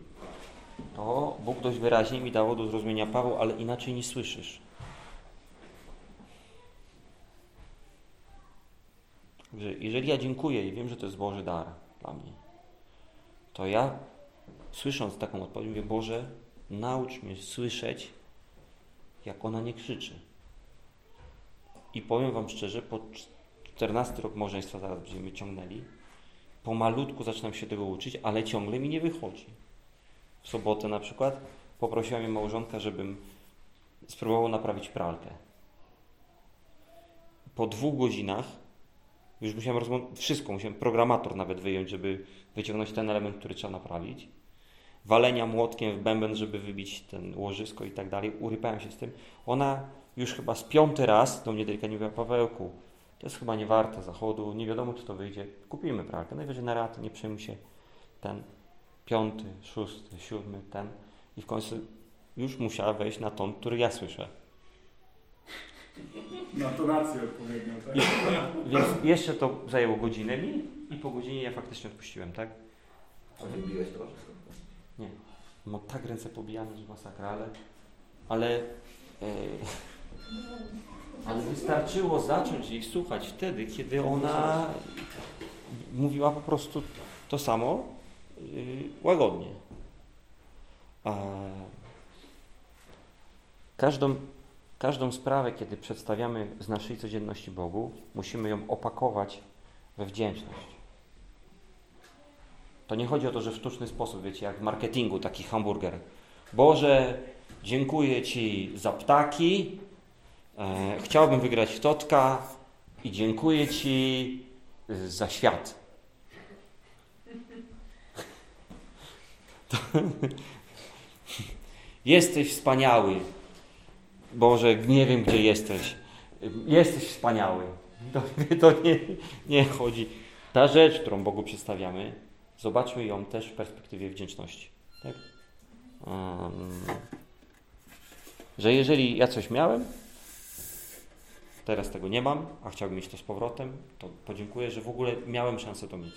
to 0.96 1.38
Bóg 1.46 1.60
dość 1.60 1.78
wyraźnie 1.78 2.22
mi 2.22 2.32
dało 2.32 2.56
do 2.56 2.68
zrozumienia 2.68 3.06
Paweł, 3.06 3.38
ale 3.38 3.54
inaczej 3.54 3.94
nie 3.94 4.04
słyszysz. 4.04 4.62
Że 9.58 9.74
jeżeli 9.74 10.08
ja 10.08 10.18
dziękuję 10.18 10.68
i 10.68 10.72
wiem, 10.72 10.90
że 10.90 10.96
to 10.96 11.06
jest 11.06 11.18
Boży 11.18 11.44
dar 11.44 11.68
dla 12.02 12.14
mnie, 12.14 12.32
to 13.54 13.68
ja 13.68 14.00
słysząc 14.72 15.18
taką 15.18 15.44
odpowiedź 15.44 15.70
mówię, 15.70 15.84
Boże, 15.84 16.30
naucz 16.70 17.24
mnie 17.24 17.36
słyszeć, 17.36 18.10
jak 19.26 19.46
ona 19.46 19.62
nie 19.62 19.74
krzyczy. 19.74 20.20
I 21.94 22.02
powiem 22.02 22.32
Wam 22.32 22.50
szczerze, 22.50 22.82
po 22.82 23.00
14 23.64 24.22
rok 24.22 24.36
małżeństwa 24.36 24.80
zaraz 24.80 25.00
będziemy 25.00 25.32
ciągnęli, 25.32 25.84
pomalutku 26.64 27.24
zaczynam 27.24 27.54
się 27.54 27.68
tego 27.68 27.86
uczyć, 27.86 28.18
ale 28.24 28.44
ciągle 28.44 28.80
mi 28.80 28.90
nie 28.90 29.02
wychodzi. 29.02 29.46
W 30.42 30.48
sobotę 30.48 30.88
na 30.88 31.00
przykład 31.00 31.42
poprosiła 31.80 32.20
mnie 32.20 32.30
małżonka, 32.30 32.80
żebym 32.80 33.18
spróbował 34.08 34.50
naprawić 34.50 34.90
pralkę. 34.90 35.30
Po 37.56 37.68
dwóch 37.68 37.98
godzinach 37.98 38.46
już 39.42 39.56
musiałem 39.56 39.84
rozmon- 39.84 40.16
wszystko, 40.16 40.54
musiałem 40.54 40.74
programator 40.74 41.36
nawet 41.36 41.62
wyjąć, 41.62 41.90
żeby 41.90 42.26
wyciągnąć 42.56 42.92
ten 42.92 43.10
element, 43.10 43.38
który 43.38 43.56
trzeba 43.56 43.72
naprawić. 43.72 44.28
Walenia 45.06 45.46
młotkiem 45.46 45.98
w 45.98 46.02
bęben, 46.02 46.36
żeby 46.36 46.60
wybić 46.60 47.02
ten 47.02 47.34
łożysko 47.38 47.86
i 47.86 47.92
tak 47.92 48.10
dalej. 48.10 48.32
Urypałem 48.40 48.80
się 48.80 48.92
z 48.92 48.98
tym. 48.98 49.12
Ona 49.46 49.90
już 50.18 50.34
chyba 50.34 50.56
z 50.56 50.64
piąty 50.64 51.06
raz 51.06 51.44
do 51.44 51.52
mnie 51.52 51.66
delikatnie 51.66 51.96
mówiła, 51.96 52.12
Pawełku, 52.12 52.72
to 53.24 53.28
jest 53.28 53.40
chyba 53.40 53.56
nie 53.56 53.66
warte 53.66 54.04
zachodu, 54.04 54.54
nie 54.54 54.68
wiadomo 54.68 54.94
czy 54.94 55.04
to 55.04 55.16
wyjdzie. 55.16 55.48
Kupimy 55.70 56.04
pralkę, 56.04 56.36
najwyżej 56.36 56.64
na 56.64 56.74
raty, 56.74 57.02
nie 57.02 57.10
przejmuj 57.10 57.40
się. 57.40 57.56
Ten 58.22 58.44
piąty, 59.06 59.44
szósty, 59.62 60.20
siódmy, 60.20 60.62
ten. 60.72 60.88
I 61.38 61.42
w 61.42 61.46
końcu 61.46 61.80
już 62.38 62.58
musiała 62.58 62.94
wejść 62.94 63.20
na 63.20 63.32
ton, 63.32 63.54
który 63.54 63.78
ja 63.78 63.92
słyszę. 63.92 64.28
Na 66.54 66.70
tonację 66.70 67.24
odpowiednią, 67.24 67.74
tak? 67.86 67.96
Więc 68.68 68.86
jeszcze 69.04 69.34
to 69.34 69.62
zajęło 69.68 69.98
godzinę 69.98 70.38
mi 70.38 70.64
i 70.90 70.96
po 70.96 71.10
godzinie 71.10 71.44
ja 71.44 71.52
faktycznie 71.52 71.90
odpuściłem, 71.90 72.34
tak? 72.34 72.50
A 73.42 73.46
wybiłeś 73.46 73.88
troszkę. 73.90 74.18
Mam 75.66 75.82
tak 75.82 76.06
ręce 76.06 76.30
pobijane, 76.30 76.78
że 76.78 76.88
masakra, 76.88 77.30
ale... 77.30 77.50
Ale... 78.30 78.60
E, 79.22 79.26
ale 81.26 81.42
wystarczyło 81.42 82.20
zacząć 82.20 82.70
jej 82.70 82.84
słuchać 82.84 83.28
wtedy, 83.28 83.66
kiedy 83.66 84.06
ona 84.06 84.66
mówiła 85.94 86.32
po 86.32 86.42
prostu 86.42 86.84
to 87.30 87.40
samo 87.40 87.84
yy, 88.42 88.84
łagodnie. 89.04 89.48
A 91.04 91.16
każdą, 93.78 94.16
każdą 94.80 95.12
sprawę, 95.12 95.52
kiedy 95.52 95.78
przedstawiamy 95.78 96.48
z 96.60 96.70
naszej 96.70 96.98
codzienności 96.98 97.52
Bogu, 97.52 97.92
musimy 98.16 98.50
ją 98.50 98.60
opakować 98.68 99.40
we 99.98 100.06
wdzięczność. 100.06 100.74
To 102.88 102.96
nie 102.96 103.08
chodzi 103.08 103.28
o 103.28 103.32
to, 103.32 103.42
że 103.42 103.52
w 103.52 103.56
sztuczny 103.56 103.88
sposób, 103.88 104.24
wiecie, 104.24 104.46
jak 104.46 104.58
w 104.60 104.62
marketingu, 104.62 105.20
taki 105.20 105.44
hamburger. 105.44 106.00
Boże, 106.54 107.18
dziękuję 107.64 108.22
Ci 108.22 108.72
za 108.76 108.92
ptaki, 108.92 109.80
e, 110.58 110.98
chciałbym 111.04 111.40
wygrać 111.40 111.80
Totka 111.80 112.42
i 113.04 113.12
dziękuję 113.12 113.68
Ci 113.68 114.40
za 115.08 115.30
świat. 115.30 115.76
To 119.70 119.78
jesteś 122.06 122.52
wspaniały. 122.52 123.16
Boże, 124.34 124.76
nie 124.76 125.06
wiem, 125.06 125.24
gdzie 125.24 125.42
jesteś. 125.42 125.96
Jesteś 126.66 127.04
wspaniały. 127.04 127.64
To, 128.14 128.22
to 128.62 128.82
nie, 128.82 129.00
nie 129.48 129.66
chodzi. 129.66 130.10
Ta 130.54 130.68
rzecz, 130.68 131.00
którą 131.00 131.24
Bogu 131.24 131.44
przedstawiamy, 131.44 132.14
zobaczmy 132.58 133.06
ją 133.06 133.26
też 133.26 133.46
w 133.48 133.54
perspektywie 133.54 134.10
wdzięczności. 134.10 134.70
Tak? 135.04 135.14
Um, 136.08 136.70
że 138.58 138.74
jeżeli 138.74 139.18
ja 139.18 139.28
coś 139.28 139.50
miałem, 139.50 139.86
teraz 141.66 141.90
tego 141.90 142.08
nie 142.08 142.22
mam, 142.22 142.46
a 142.64 142.70
chciałbym 142.70 142.96
mieć 142.96 143.08
to 143.08 143.18
z 143.18 143.24
powrotem, 143.24 143.78
to 144.00 144.10
podziękuję, 144.26 144.72
że 144.72 144.82
w 144.82 144.90
ogóle 144.90 145.16
miałem 145.28 145.60
szansę 145.60 145.88
to 145.88 145.98
mieć. 145.98 146.14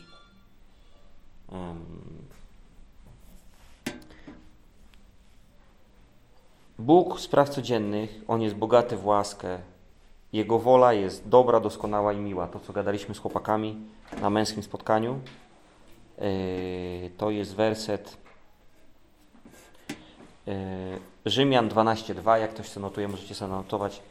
Um, 1.52 2.26
Bóg 6.78 7.20
spraw 7.20 7.48
codziennych, 7.48 8.20
On 8.28 8.42
jest 8.42 8.54
bogaty 8.54 8.96
w 8.96 9.06
łaskę. 9.06 9.58
Jego 10.32 10.58
wola 10.58 10.92
jest 10.92 11.28
dobra, 11.28 11.60
doskonała 11.60 12.12
i 12.12 12.16
miła. 12.16 12.46
To, 12.46 12.60
co 12.60 12.72
gadaliśmy 12.72 13.14
z 13.14 13.18
chłopakami 13.18 13.76
na 14.20 14.30
męskim 14.30 14.62
spotkaniu, 14.62 15.20
yy, 16.18 17.10
to 17.16 17.30
jest 17.30 17.54
werset 17.54 18.16
yy, 20.46 20.54
Rzymian 21.26 21.68
12:2. 21.68 22.36
Jak 22.36 22.50
ktoś 22.50 22.68
sobie 22.68 22.82
notuje, 22.82 23.08
możecie 23.08 23.34
sobie 23.34 23.52
notować. 23.52 24.02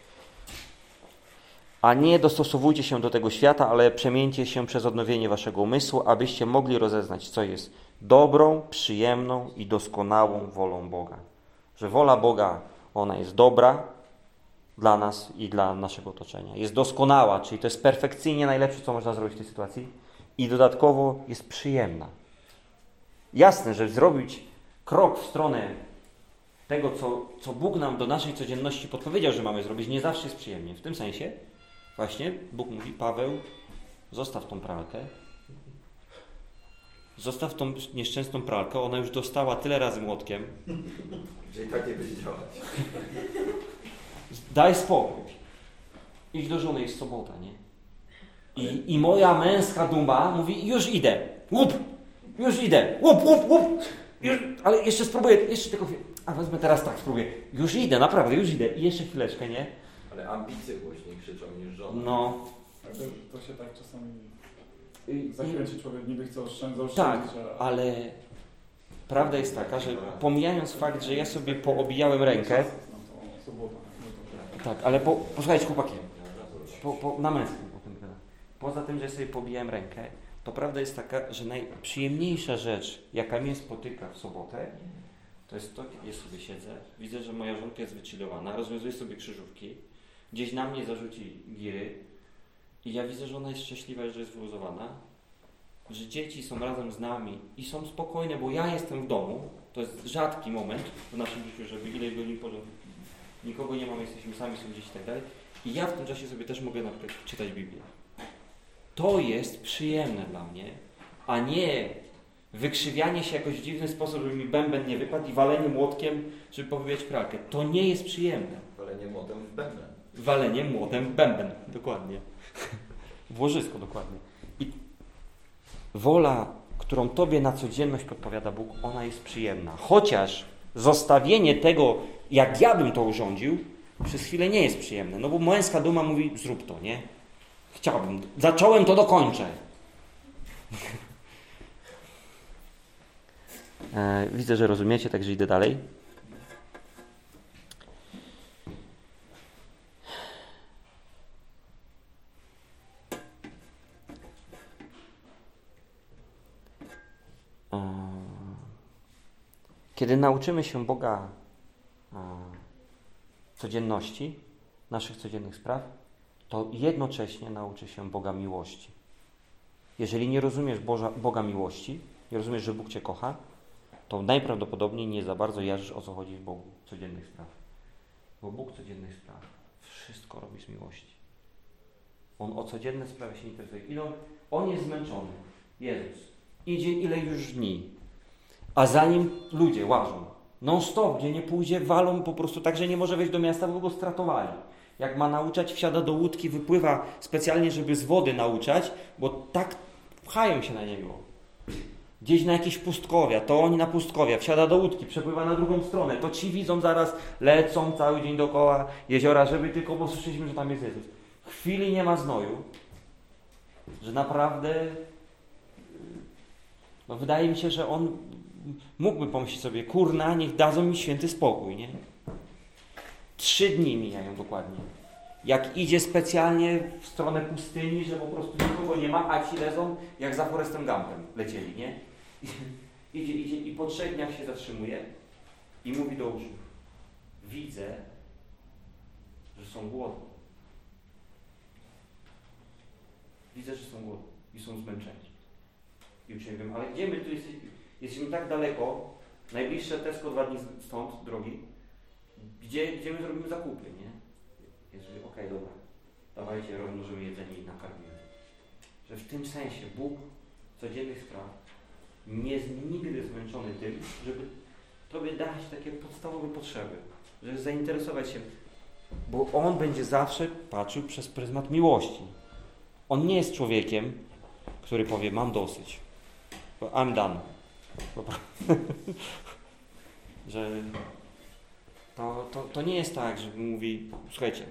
A 1.82 1.94
nie 1.94 2.20
dostosowujcie 2.20 2.84
się 2.84 3.01
do 3.01 3.10
tego 3.10 3.29
świata, 3.29 3.70
ale 3.70 3.91
przemieńcie 3.91 4.46
się 4.46 4.67
przez 4.67 4.86
odnowienie 4.86 5.29
waszego 5.29 5.62
umysłu, 5.62 6.03
abyście 6.05 6.46
mogli 6.46 6.77
rozeznać, 6.77 7.29
co 7.29 7.44
jest 7.44 7.74
dobrą, 8.01 8.61
przyjemną 8.70 9.50
i 9.57 9.66
doskonałą 9.66 10.50
wolą 10.50 10.90
Boga 10.90 11.18
że 11.77 11.90
wola 11.90 12.18
Boga, 12.18 12.61
ona 12.94 13.18
jest 13.18 13.35
dobra 13.35 13.83
dla 14.77 14.98
nas 14.98 15.33
i 15.38 15.50
dla 15.50 15.75
naszego 15.75 16.09
otoczenia. 16.09 16.55
Jest 16.55 16.74
doskonała, 16.74 17.40
czyli 17.40 17.59
to 17.59 17.68
jest 17.68 17.83
perfekcyjnie 17.83 18.46
najlepsze, 18.46 18.81
co 18.81 18.94
można 18.94 19.14
zrobić 19.14 19.33
w 19.33 19.38
tej 19.38 19.46
sytuacji 19.46 19.88
i 20.38 20.48
dodatkowo 20.48 21.16
jest 21.27 21.50
przyjemna. 21.50 22.07
Jasne, 23.33 23.74
że 23.74 23.90
zrobić 23.90 24.44
krok 24.85 25.20
w 25.20 25.25
stronę 25.25 25.68
tego, 26.68 26.92
co, 27.00 27.22
co 27.42 27.53
Bóg 27.53 27.75
nam 27.75 27.98
do 27.98 28.07
naszej 28.07 28.33
codzienności 28.33 28.88
podpowiedział, 28.88 29.31
że 29.31 29.44
mamy 29.44 29.64
zrobić, 29.64 29.88
nie 29.88 30.01
zawsze 30.01 30.24
jest 30.24 30.35
przyjemnie. 30.35 30.74
W 30.74 30.81
tym 30.81 30.96
sensie 30.96 31.31
właśnie 31.96 32.31
Bóg 32.51 32.70
mówi, 32.70 32.92
Paweł, 32.92 33.31
zostaw 34.12 34.48
tą 34.48 34.60
pralkę, 34.60 35.00
Zostaw 37.18 37.53
tą 37.53 37.74
nieszczęsną 37.94 38.42
pralkę, 38.42 38.79
ona 38.79 38.98
już 38.98 39.10
dostała 39.10 39.55
tyle 39.55 39.79
razy 39.79 40.01
młotkiem. 40.01 40.44
Że 41.55 41.64
i 41.64 41.68
tak 41.68 41.88
nie 41.88 41.94
będzie 41.94 42.24
działać. 42.24 42.40
Daj 44.51 44.75
spokój. 44.75 45.24
Idź 46.34 46.48
do 46.48 46.60
żony, 46.60 46.81
jest 46.81 47.00
sobota, 47.00 47.34
nie? 47.42 47.51
I, 48.64 48.94
I 48.94 49.00
moja 49.00 49.40
męska 49.40 49.88
duma 49.88 50.31
mówi, 50.31 50.68
już 50.68 50.94
idę, 50.94 51.22
łup, 51.51 51.74
już 52.40 52.64
idę, 52.64 52.96
łup, 53.01 53.24
łup, 53.25 53.50
łup. 53.50 53.81
Już, 54.22 54.40
ale 54.64 54.84
jeszcze 54.84 55.05
spróbuję, 55.05 55.36
jeszcze 55.36 55.70
tylko. 55.70 55.88
A 56.25 56.34
wezmę 56.34 56.58
teraz 56.58 56.84
tak, 56.84 57.00
spróbuję. 57.00 57.31
Już 57.53 57.75
idę, 57.75 58.00
naprawdę, 58.00 58.36
już 58.36 58.50
idę. 58.50 58.68
I 58.68 58.84
jeszcze 58.84 59.03
chwileczkę, 59.03 59.50
nie? 59.50 59.66
Ale 60.16 60.30
ambicje 60.30 60.75
głośniej 60.75 61.16
krzyczą 61.22 61.46
niż 61.58 61.78
żona. 61.78 62.01
No. 62.06 62.46
Tak, 62.84 62.92
to, 62.98 63.04
to 63.38 63.46
się 63.46 63.54
tak 63.54 63.74
czasami 63.74 64.14
I- 65.08 65.34
zakręci 65.34 65.80
człowiek, 65.80 66.08
niby 66.08 66.28
chce 66.28 66.42
oszczędzać, 66.42 66.94
Tak, 66.94 67.20
a... 67.56 67.58
ale 67.60 67.96
prawda 69.08 69.38
jest 69.38 69.56
taka, 69.56 69.80
że 69.80 69.98
pomijając 70.20 70.74
fakt, 70.74 71.04
że 71.04 71.16
ja 71.16 71.25
sobie 71.25 71.56
poobijałem 71.56 72.24
rękę, 72.24 72.64
no 72.92 72.98
to- 74.58 74.64
tak, 74.64 74.78
ale 74.84 75.00
po, 75.00 75.16
posłuchajcie 75.16 75.66
chłopaki, 75.66 75.94
po, 76.84 76.94
po, 76.94 77.18
na 77.20 77.32
męskim 77.32 77.58
o 77.78 77.80
tym 77.80 77.94
gadam. 77.94 78.16
Poza 78.60 78.82
tym, 78.82 79.00
że 79.00 79.10
sobie 79.10 79.25
pobijałem 79.28 79.70
rękę, 79.70 80.04
to 80.44 80.51
prawda 80.51 80.80
jest 80.80 80.96
taka, 80.96 81.34
że 81.34 81.46
najprzyjemniejsza 81.46 82.58
rzecz, 82.58 83.01
jaka 83.14 83.40
mnie 83.42 83.56
spotyka 83.56 84.10
w 84.10 84.18
sobotę, 84.18 84.68
to 85.48 85.56
jest 85.56 85.75
to, 85.75 85.84
kiedy 85.84 86.08
ja 86.08 86.14
sobie 86.14 86.40
siedzę, 86.40 86.75
widzę, 87.00 87.24
że 87.24 87.34
moja 87.34 87.60
żonka 87.60 87.82
jest 87.82 87.94
wychillowana, 87.94 88.56
rozwiązuje 88.56 88.94
sobie 88.94 89.16
krzyżówki, 89.16 89.75
gdzieś 90.35 90.53
na 90.53 90.69
mnie 90.69 90.85
zarzuci 90.85 91.37
giry 91.57 91.95
i 92.85 92.93
ja 92.93 93.07
widzę, 93.07 93.27
że 93.27 93.37
ona 93.37 93.50
jest 93.50 93.61
szczęśliwa, 93.61 94.09
że 94.09 94.19
jest 94.19 94.31
wyluzowana, 94.31 94.89
że 95.89 96.07
dzieci 96.07 96.43
są 96.43 96.59
razem 96.59 96.91
z 96.91 97.00
nami 97.00 97.37
i 97.57 97.65
są 97.65 97.85
spokojne, 97.85 98.35
bo 98.35 98.51
ja 98.51 98.74
jestem 98.74 99.05
w 99.05 99.07
domu. 99.07 99.50
To 99.74 99.81
jest 99.81 100.07
rzadki 100.07 100.51
moment 100.51 100.81
w 101.11 101.17
naszym 101.17 101.43
życiu, 101.43 101.69
żeby 101.69 101.89
ileś 101.89 102.15
godzin 102.15 102.37
porządku. 102.37 102.69
Nikogo 103.43 103.75
nie 103.75 103.85
mamy, 103.85 104.01
jesteśmy 104.01 104.33
sami, 104.33 104.57
są 104.57 104.74
dzieci 104.74 104.87
i 104.87 104.93
tak 104.93 105.05
dalej. 105.05 105.21
I 105.65 105.74
ja 105.74 105.87
w 105.87 105.93
tym 105.93 106.05
czasie 106.05 106.27
sobie 106.27 106.45
też 106.45 106.61
mogę 106.61 106.83
na 106.83 106.89
przykład 106.89 107.11
czytać 107.25 107.48
Biblię. 107.48 107.81
To 108.95 109.19
jest 109.19 109.61
przyjemne 109.61 110.21
dla 110.21 110.43
mnie, 110.43 110.65
a 111.27 111.39
nie 111.39 111.89
wykrzywianie 112.53 113.24
się 113.24 113.35
jakoś 113.35 113.53
w 113.53 113.63
dziwny 113.63 113.87
sposób, 113.87 114.24
żeby 114.24 114.35
mi 114.35 114.45
bęben 114.45 114.87
nie 114.87 114.98
wypadł 114.98 115.29
i 115.29 115.33
walenie 115.33 115.67
młotkiem, 115.67 116.31
żeby 116.51 116.69
pobijać 116.69 117.03
pralkę. 117.03 117.37
To 117.50 117.63
nie 117.63 117.89
jest 117.89 118.05
przyjemne. 118.05 118.59
Walenie 118.77 119.07
młotem 119.07 119.39
w 119.39 119.53
bęben. 119.53 119.95
Walenie 120.16 120.64
młotem 120.64 121.14
bęben. 121.14 121.51
Dokładnie. 121.68 122.20
W 123.30 123.40
łożysko, 123.40 123.80
dokładnie. 123.80 124.18
I 124.60 124.72
wola, 125.94 126.48
którą 126.78 127.10
Tobie 127.10 127.42
na 127.42 127.51
codzienność 127.51 128.04
podpowiada 128.04 128.51
Bóg, 128.51 128.68
ona 128.84 129.04
jest 129.04 129.24
przyjemna. 129.24 129.72
Chociaż 129.78 130.46
zostawienie 130.75 131.56
tego, 131.56 131.98
jak 132.32 132.62
ja 132.62 132.75
bym 132.75 132.92
to 132.92 133.04
urządził, 133.04 133.58
przez 134.06 134.22
chwilę 134.24 134.50
nie 134.50 134.64
jest 134.64 134.80
przyjemne. 134.80 135.20
No 135.20 135.30
bo 135.30 135.40
męska 135.40 135.82
duma 135.82 136.04
mówi, 136.04 136.32
zrób 136.36 136.66
to, 136.66 136.80
nie? 136.82 137.01
Chciałbym. 137.74 138.22
Zacząłem, 138.38 138.86
to 138.86 138.96
dokończę. 138.96 139.48
E, 143.94 144.28
widzę, 144.32 144.56
że 144.56 144.68
rozumiecie, 144.68 145.10
także 145.10 145.32
idę 145.32 145.48
dalej. 145.48 145.78
Kiedy 159.96 160.18
nauczymy 160.18 160.64
się 160.64 160.86
Boga 160.86 161.27
e, 162.14 162.18
codzienności, 163.55 164.40
naszych 164.92 165.18
codziennych 165.18 165.55
spraw, 165.55 165.81
to 166.50 166.68
jednocześnie 166.74 167.50
nauczy 167.50 167.88
się 167.88 168.10
Boga 168.10 168.34
miłości. 168.34 168.92
Jeżeli 170.00 170.27
nie 170.27 170.42
rozumiesz 170.42 170.79
Boża, 170.79 171.12
Boga 171.12 171.44
miłości, 171.44 172.00
nie 172.31 172.38
rozumiesz, 172.38 172.64
że 172.64 172.74
Bóg 172.74 172.90
Cię 172.90 173.01
kocha, 173.01 173.36
to 174.08 174.22
najprawdopodobniej 174.22 175.08
nie 175.08 175.24
za 175.24 175.36
bardzo 175.36 175.62
jarzysz 175.62 175.92
o 175.92 176.01
co 176.01 176.14
chodzi 176.14 176.36
w 176.36 176.44
Bogu 176.44 176.64
codziennych 176.86 177.27
spraw. 177.27 177.48
Bo 178.42 178.51
Bóg 178.51 178.72
codziennych 178.72 179.16
spraw 179.16 179.42
wszystko 179.81 180.40
robi 180.40 180.62
z 180.62 180.70
miłości. 180.70 181.16
On 182.40 182.60
o 182.60 182.64
codzienne 182.64 183.08
sprawy 183.08 183.38
się 183.38 183.48
interesuje. 183.48 183.86
Idą, 183.86 184.12
on 184.51 184.70
jest 184.70 184.84
zmęczony. 184.84 185.31
Jezus. 185.79 186.24
Idzie 186.66 186.92
ile 186.94 187.18
już 187.18 187.53
dni. 187.53 187.95
A 188.75 188.85
za 188.85 189.05
nim 189.05 189.29
ludzie 189.51 189.85
łażą. 189.85 190.25
Non 190.61 190.81
stop, 190.81 191.18
gdzie 191.20 191.31
nie 191.31 191.42
pójdzie, 191.42 191.79
walą 191.79 192.24
po 192.24 192.33
prostu 192.33 192.61
tak, 192.61 192.77
że 192.77 192.88
nie 192.88 192.98
może 192.98 193.18
wejść 193.18 193.31
do 193.31 193.40
miasta, 193.40 193.68
bo 193.68 193.79
go 193.79 193.90
stratowali. 193.90 194.50
Jak 195.00 195.18
ma 195.18 195.29
nauczać, 195.29 195.74
wsiada 195.74 196.01
do 196.01 196.14
łódki, 196.14 196.50
wypływa 196.50 197.05
specjalnie, 197.20 197.72
żeby 197.72 197.96
z 197.96 198.05
wody 198.05 198.33
nauczać, 198.33 198.92
bo 199.20 199.29
tak 199.29 199.75
pchają 200.25 200.61
się 200.61 200.74
na 200.74 200.85
niego. 200.85 201.09
Gdzieś 202.22 202.46
na 202.46 202.53
jakieś 202.53 202.77
pustkowia, 202.77 203.42
to 203.42 203.59
oni 203.59 203.77
na 203.77 203.88
pustkowia, 203.88 204.38
wsiada 204.38 204.68
do 204.68 204.77
łódki, 204.77 205.05
przepływa 205.05 205.46
na 205.46 205.55
drugą 205.55 205.83
stronę, 205.83 206.18
to 206.18 206.29
ci 206.29 206.50
widzą 206.51 206.81
zaraz, 206.81 207.16
lecą 207.42 207.92
cały 207.92 208.22
dzień 208.22 208.38
dookoła 208.38 208.88
jeziora, 209.09 209.46
żeby 209.46 209.70
tylko, 209.70 209.96
bo 209.96 210.07
słyszeliśmy, 210.07 210.48
że 210.48 210.53
tam 210.53 210.72
jest 210.72 210.83
Jezus. 210.83 211.03
Chwili 211.46 211.94
nie 211.94 212.03
ma 212.03 212.18
znoju, 212.18 212.57
że 214.01 214.11
naprawdę, 214.11 214.74
no 217.07 217.16
wydaje 217.16 217.50
mi 217.50 217.57
się, 217.57 217.72
że 217.72 217.88
on 217.88 218.18
mógłby 219.00 219.28
pomyśleć 219.28 219.62
sobie, 219.62 219.84
kurna, 219.84 220.36
niech 220.36 220.56
dadzą 220.56 220.84
mi 220.84 220.98
święty 220.98 221.28
spokój, 221.28 221.75
nie? 221.75 221.88
Trzy 223.38 223.70
dni 223.70 223.98
mijają 223.98 224.36
dokładnie. 224.36 224.80
Jak 225.46 225.78
idzie 225.78 226.00
specjalnie 226.00 226.92
w 227.01 227.08
stronę 227.08 227.42
pustyni, 227.42 228.06
że 228.06 228.16
po 228.16 228.25
prostu 228.25 228.58
nikogo 228.64 228.96
nie 228.96 229.10
ma, 229.10 229.30
a 229.30 229.50
ci 229.50 229.58
lezą 229.58 229.96
jak 230.20 230.36
za 230.36 230.46
Forestem 230.46 230.86
Gumpem 230.86 231.25
lecieli, 231.36 231.75
nie? 231.78 232.00
Idzie, 233.14 233.34
idzie 233.34 233.58
i 233.58 233.75
po 233.75 233.88
trzech 233.88 234.16
dniach 234.16 234.38
się 234.38 234.46
zatrzymuje 234.46 235.06
i 235.86 235.92
mówi 235.92 236.18
do 236.18 236.28
uczniów. 236.28 236.60
Widzę, 237.44 237.96
że 239.60 239.66
są 239.66 239.90
głodni. 239.90 240.25
Widzę, 243.56 243.75
że 243.75 243.86
są 243.86 244.01
głodni 244.01 244.28
i 244.56 244.60
są 244.60 244.78
zmęczeni. 244.78 245.36
I 246.30 246.36
uczniowie 246.36 246.58
mówią, 246.58 246.75
ale 246.75 246.94
gdzie 246.94 247.08
my 247.08 247.16
tu 247.16 247.30
jesteśmy? 247.30 247.60
Jesteśmy 248.05 248.31
tak 248.31 248.50
daleko, 248.50 249.09
najbliższe 249.53 250.00
Tesco 250.00 250.31
dwa 250.31 250.46
dni 250.46 250.57
stąd, 250.87 251.11
drogi, 251.25 251.59
gdzie, 252.61 252.98
gdzie 252.98 253.13
my 253.13 253.22
zrobimy 253.22 253.50
zakupy, 253.50 253.83
nie? 253.83 254.09
Jezu, 254.98 255.07
okej, 255.25 255.50
dobra, 255.50 255.70
dawajcie, 256.35 256.77
rozmnożymy 256.77 257.24
jedzenie 257.24 257.57
i 257.57 257.65
nakarmimy. 257.65 258.13
Że 259.09 259.15
w 259.15 259.27
tym 259.27 259.46
sensie 259.46 259.81
Bóg 259.98 260.13
codziennych 260.81 261.24
spraw 261.24 261.46
nie 262.27 262.51
jest 262.51 262.65
nigdy 262.91 263.27
zmęczony 263.27 263.74
tym, 263.79 264.00
żeby 264.25 264.41
Tobie 265.09 265.31
dać 265.31 265.57
takie 265.72 265.91
podstawowe 265.91 266.48
potrzeby, 266.48 266.96
żeby 267.44 267.61
zainteresować 267.61 268.29
się, 268.29 268.39
bo 269.31 269.48
On 269.53 269.77
będzie 269.77 270.05
zawsze 270.05 270.48
patrzył 270.70 271.03
przez 271.03 271.27
pryzmat 271.27 271.72
miłości. 271.72 272.22
On 273.09 273.27
nie 273.27 273.35
jest 273.35 273.53
człowiekiem, 273.53 274.13
który 274.81 275.05
powie, 275.05 275.31
mam 275.31 275.51
dosyć, 275.51 276.00
I'm 276.81 277.13
done. 277.13 277.54
Że 280.48 280.70
to, 282.16 282.50
to, 282.51 282.64
to 282.64 282.81
nie 282.81 282.96
jest 282.96 283.16
tak, 283.16 283.40
że 283.40 283.50
mówi, 283.58 284.10
słuchajcie, 284.31 284.66